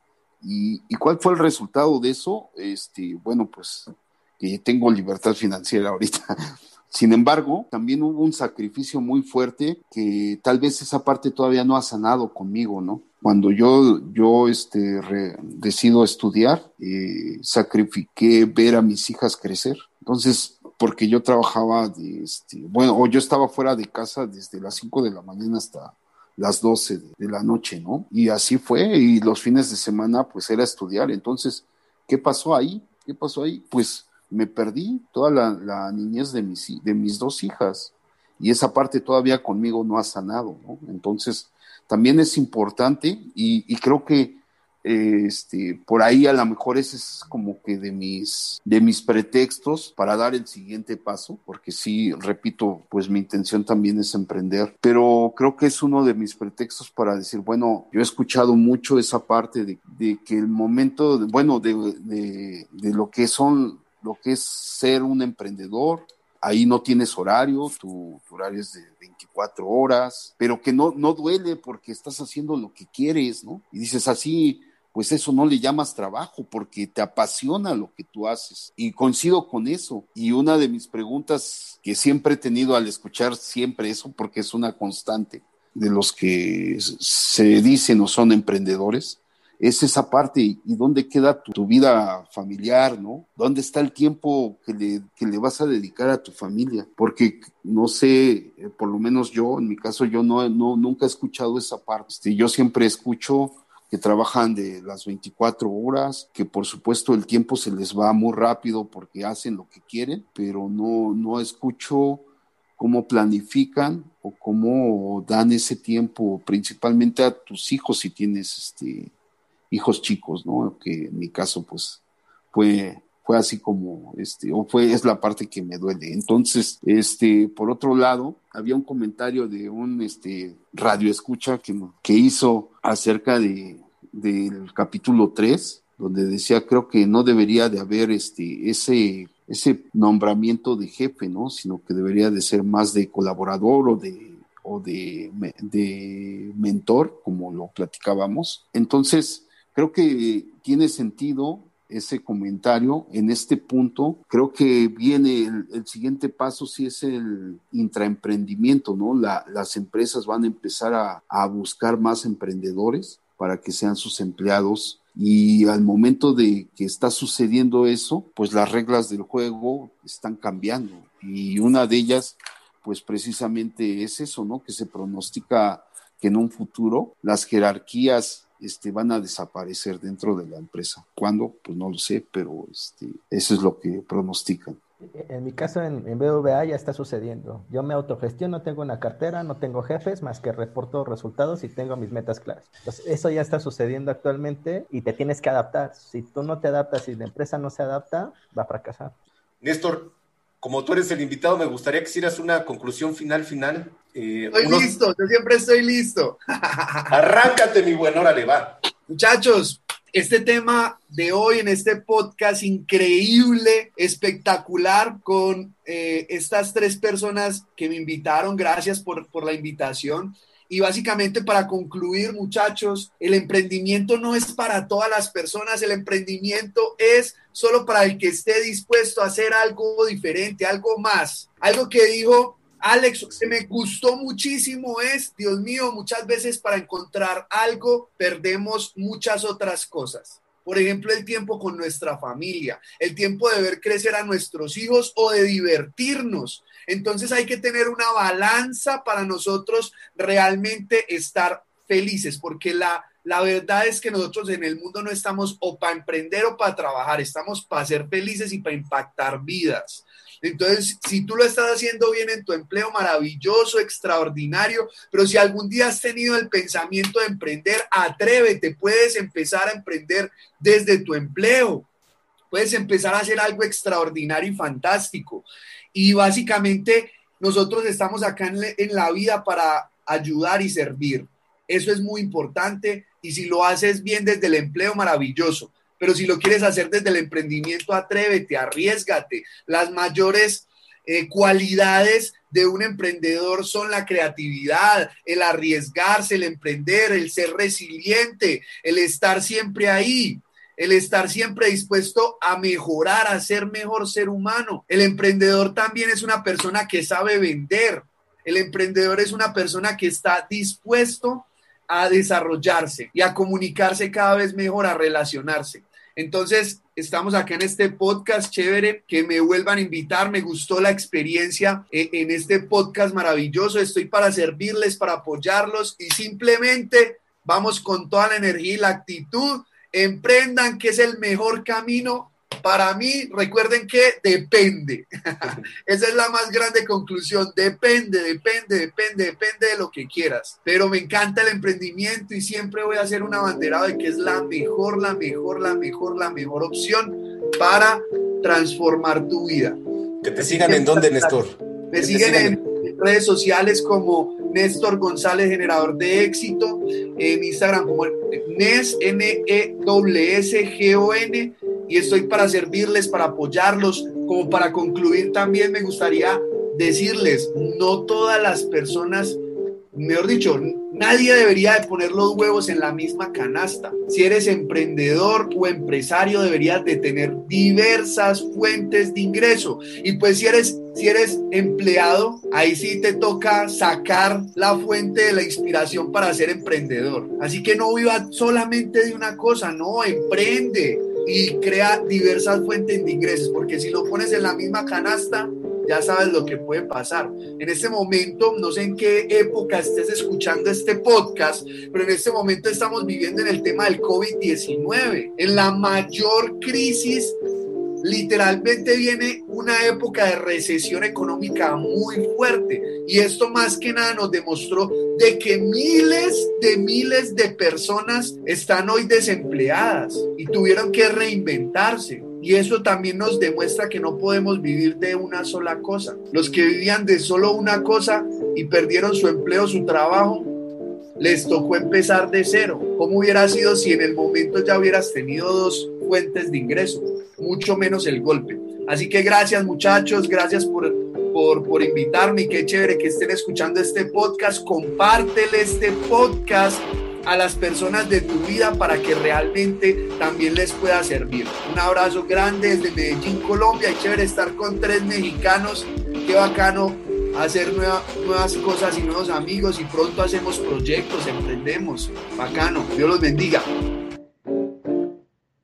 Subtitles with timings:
[0.42, 2.50] ¿Y, cuál fue el resultado de eso?
[2.56, 3.90] Este, bueno, pues
[4.38, 6.36] que tengo libertad financiera ahorita.
[6.88, 11.76] Sin embargo, también hubo un sacrificio muy fuerte que tal vez esa parte todavía no
[11.76, 13.02] ha sanado conmigo, ¿no?
[13.26, 15.00] Cuando yo, yo este,
[15.42, 19.76] decido estudiar, eh, sacrifiqué ver a mis hijas crecer.
[19.98, 25.02] Entonces, porque yo trabajaba, este, bueno, o yo estaba fuera de casa desde las 5
[25.02, 25.92] de la mañana hasta
[26.36, 28.06] las 12 de, la noche, ¿no?
[28.12, 31.10] Y así fue, y los fines de semana pues era estudiar.
[31.10, 31.64] Entonces,
[32.06, 32.80] ¿qué pasó ahí?
[33.04, 33.60] ¿Qué pasó ahí?
[33.68, 37.92] Pues me perdí toda la, la niñez de mis, de mis dos hijas
[38.38, 40.78] y esa parte todavía conmigo no ha sanado, ¿no?
[40.88, 41.48] Entonces,
[41.87, 44.37] también es importante y, creo que
[44.82, 49.93] este, por ahí a lo mejor ese es como que de mis, de mis pretextos
[49.97, 55.34] para dar el siguiente paso, porque sí, repito, pues mi intención también es emprender, pero
[55.37, 59.18] creo que es uno de mis pretextos para decir, bueno, yo he escuchado mucho esa
[59.18, 64.43] parte de, que el momento, bueno, de, de, de lo que son, lo que es
[64.43, 66.07] ser un emprendedor,
[66.47, 71.57] ahí no tienes horario, tu, horario es de 24 horas, pero que no, no duele
[71.57, 73.62] porque estás haciendo lo que quieres, ¿no?
[73.72, 74.61] Y dices así,
[74.92, 78.72] pues eso no le llamas trabajo porque te apasiona lo que tú haces.
[78.76, 80.05] Y coincido con eso.
[80.14, 84.55] Y una de mis preguntas que siempre he tenido al escuchar siempre eso, porque es
[84.55, 85.42] una constante
[85.74, 89.18] de los que se dicen o son emprendedores,
[89.59, 93.26] es esa parte y dónde queda tu, vida familiar, ¿no?
[93.36, 96.86] ¿Dónde está el tiempo que le, que le vas a dedicar a tu familia?
[96.96, 101.07] Porque no sé, eh, por lo menos yo, en mi caso, yo no, no nunca
[101.07, 102.12] he escuchado esa parte.
[102.12, 103.52] Este, yo siempre escucho
[103.90, 108.32] que trabajan de las 24 horas, que por supuesto el tiempo se les va muy
[108.32, 112.20] rápido porque hacen lo que quieren, pero no, no escucho
[112.76, 119.11] cómo planifican o cómo dan ese tiempo principalmente a tus hijos si tienes este
[119.76, 120.76] hijos chicos, ¿no?
[120.82, 122.02] Que en mi caso, pues,
[122.50, 126.12] fue, fue así como, este, o fue, es la parte que me duele.
[126.12, 132.12] Entonces, este, por otro lado, había un comentario de un, este, radio escucha que, que
[132.12, 133.78] hizo acerca de,
[134.12, 140.76] del capítulo 3, donde decía, creo que no debería de haber, este, ese, ese nombramiento
[140.76, 141.50] de jefe, ¿no?
[141.50, 144.36] Sino que debería de ser más de colaborador o de
[144.68, 148.66] o de, de mentor, como lo platicábamos.
[148.72, 149.45] Entonces,
[149.76, 151.60] Creo que tiene sentido
[151.90, 154.16] ese comentario en este punto.
[154.26, 159.14] Creo que viene el, siguiente paso, si es el intraemprendimiento, ¿no?
[159.14, 165.02] las empresas van a empezar a, a buscar más emprendedores para que sean sus empleados
[165.14, 170.94] y al momento de que está sucediendo eso, pues las reglas del juego están cambiando.
[171.20, 172.38] Y una de ellas,
[172.82, 174.62] pues precisamente es eso, ¿no?
[174.62, 175.84] Que se pronostica
[176.18, 181.04] que en un futuro las jerarquías este, van a desaparecer dentro de la empresa.
[181.14, 181.54] ¿Cuándo?
[181.62, 184.78] Pues no lo sé, pero este, eso es lo que pronostican.
[185.28, 187.62] En mi caso, en, en, BVA ya está sucediendo.
[187.70, 191.96] Yo me autogestiono, tengo una cartera, no tengo jefes, más que reporto resultados y tengo
[191.96, 192.64] mis metas claras.
[192.78, 195.94] Entonces, eso ya está sucediendo actualmente y te tienes que adaptar.
[195.94, 199.12] Si tú no te adaptas y la empresa no se adapta, va a fracasar.
[199.61, 200.12] Néstor,
[200.61, 203.90] como tú eres el invitado, me gustaría que hicieras una conclusión final, final.
[204.14, 206.38] Eh, estoy listo, yo siempre estoy listo.
[206.46, 208.80] Arráncate, mi buen, órale, va.
[209.09, 209.82] Muchachos,
[210.12, 217.88] este tema de hoy en este podcast increíble, espectacular, con eh, estas tres personas que
[217.88, 218.57] me invitaron.
[218.57, 220.34] Gracias por, por la invitación.
[220.68, 226.96] Y básicamente para concluir, muchachos, el emprendimiento no es para todas las personas, el emprendimiento
[226.98, 231.48] es solo para el que esté dispuesto a hacer algo diferente, algo más.
[231.59, 237.46] Algo que dijo Alex, que me gustó muchísimo es, Dios mío, muchas veces para encontrar
[237.48, 240.42] algo perdemos muchas otras cosas.
[240.64, 245.14] Por ejemplo, el tiempo con nuestra familia, el tiempo de ver crecer a nuestros hijos
[245.16, 246.62] o de divertirnos.
[246.86, 253.88] Entonces hay que tener una balanza para nosotros realmente estar felices, porque la, la verdad
[253.88, 257.60] es que nosotros en el mundo no estamos o para emprender o para trabajar, estamos
[257.64, 260.04] para ser felices y para impactar vidas.
[260.40, 265.68] Entonces, si tú lo estás haciendo bien en tu empleo, maravilloso, extraordinario, pero si algún
[265.68, 271.84] día has tenido el pensamiento de emprender, atrévete, puedes empezar a emprender desde tu empleo.
[272.48, 275.44] Puedes empezar a hacer algo extraordinario y fantástico.
[275.92, 277.10] Y básicamente
[277.40, 281.26] nosotros estamos acá en, la vida para ayudar y servir.
[281.68, 286.26] Eso es muy importante y si lo haces bien desde el empleo, maravilloso pero si
[286.26, 289.44] lo quieres hacer desde el emprendimiento, atrévete, arriesgate.
[289.66, 290.68] Las mayores
[291.04, 298.62] eh, cualidades de un emprendedor son la creatividad, el arriesgarse, el emprender, el ser resiliente,
[298.82, 300.40] el estar siempre ahí,
[300.76, 304.84] el estar siempre dispuesto a mejorar, a ser mejor ser humano.
[304.88, 308.02] El emprendedor también es una persona que sabe vender.
[308.44, 311.46] El emprendedor es una persona que está dispuesto
[311.89, 315.82] a desarrollarse y a comunicarse cada vez mejor, a relacionarse.
[316.14, 320.91] Entonces, estamos acá en este podcast chévere, que me vuelvan a invitar, me gustó la
[320.91, 328.09] experiencia eh, en este podcast maravilloso, estoy para servirles, para apoyarlos y simplemente vamos con
[328.09, 329.62] toda la energía y la actitud,
[329.93, 332.32] emprendan que es el mejor camino
[332.62, 335.07] para mí, recuerden que depende.
[335.86, 337.53] Esa es la más grande conclusión.
[337.55, 340.59] Depende, depende, depende, depende de lo que quieras.
[340.64, 344.16] Pero me encanta el emprendimiento y siempre voy a hacer una banderada de que es
[344.16, 347.16] la mejor, la mejor, la mejor, la mejor opción
[347.59, 348.01] para
[348.42, 349.76] transformar tu vida.
[350.22, 351.47] Que te sigan en dónde, Néstor.
[351.92, 352.64] Me siguen en
[352.99, 358.07] redes sociales como Néstor González, generador de éxito, en Instagram como
[358.57, 359.76] Nes, N-E-S-S-G-O-N
[361.89, 364.05] y estoy para servirles, para apoyarlos.
[364.26, 366.41] Como para concluir también me gustaría
[366.76, 369.37] decirles, no todas las personas,
[369.95, 370.61] mejor dicho,
[370.93, 373.93] nadie debería de poner los huevos en la misma canasta.
[374.09, 379.78] Si eres emprendedor o empresario, deberías de tener diversas fuentes de ingreso.
[380.05, 385.32] Y pues si eres, si eres empleado, ahí sí te toca sacar la fuente de
[385.32, 387.28] la inspiración para ser emprendedor.
[387.41, 393.10] Así que no viva solamente de una cosa, no, emprende y crea diversas fuentes de
[393.10, 395.50] ingresos, porque si lo pones en la misma canasta,
[395.88, 397.30] ya sabes lo que puede pasar.
[397.58, 402.30] En este momento, no sé en qué época estés escuchando este podcast, pero en este
[402.30, 407.34] momento estamos viviendo en el tema del COVID-19, en la mayor crisis
[408.03, 414.30] literalmente viene una época de recesión económica muy fuerte y esto más que nada nos
[414.30, 422.22] demostró de que miles de miles de personas están hoy desempleadas y tuvieron que reinventarse.
[422.42, 426.16] Y eso también nos demuestra que no podemos vivir de una sola cosa.
[426.32, 428.24] Los que vivían de solo una cosa
[428.55, 430.44] y perdieron su empleo, su trabajo,
[431.18, 432.80] les tocó empezar de cero.
[432.99, 437.02] ¿Cómo hubiera sido si en el momento ya hubieras tenido dos fuentes de ingreso?
[437.38, 438.59] mucho menos el golpe.
[438.88, 440.92] Así que gracias muchachos, gracias por,
[441.32, 444.64] por, por invitarme y qué chévere que estén escuchando este podcast.
[444.64, 446.78] Compártele este podcast
[447.24, 451.46] a las personas de tu vida para que realmente también les pueda servir.
[451.72, 453.90] Un abrazo grande desde Medellín, Colombia.
[453.90, 455.84] Y chévere estar con tres mexicanos.
[456.26, 456.94] Qué bacano
[457.36, 462.11] hacer nuevas cosas y nuevos amigos y pronto hacemos proyectos, emprendemos.
[462.38, 462.84] Bacano.
[462.96, 463.61] Dios los bendiga.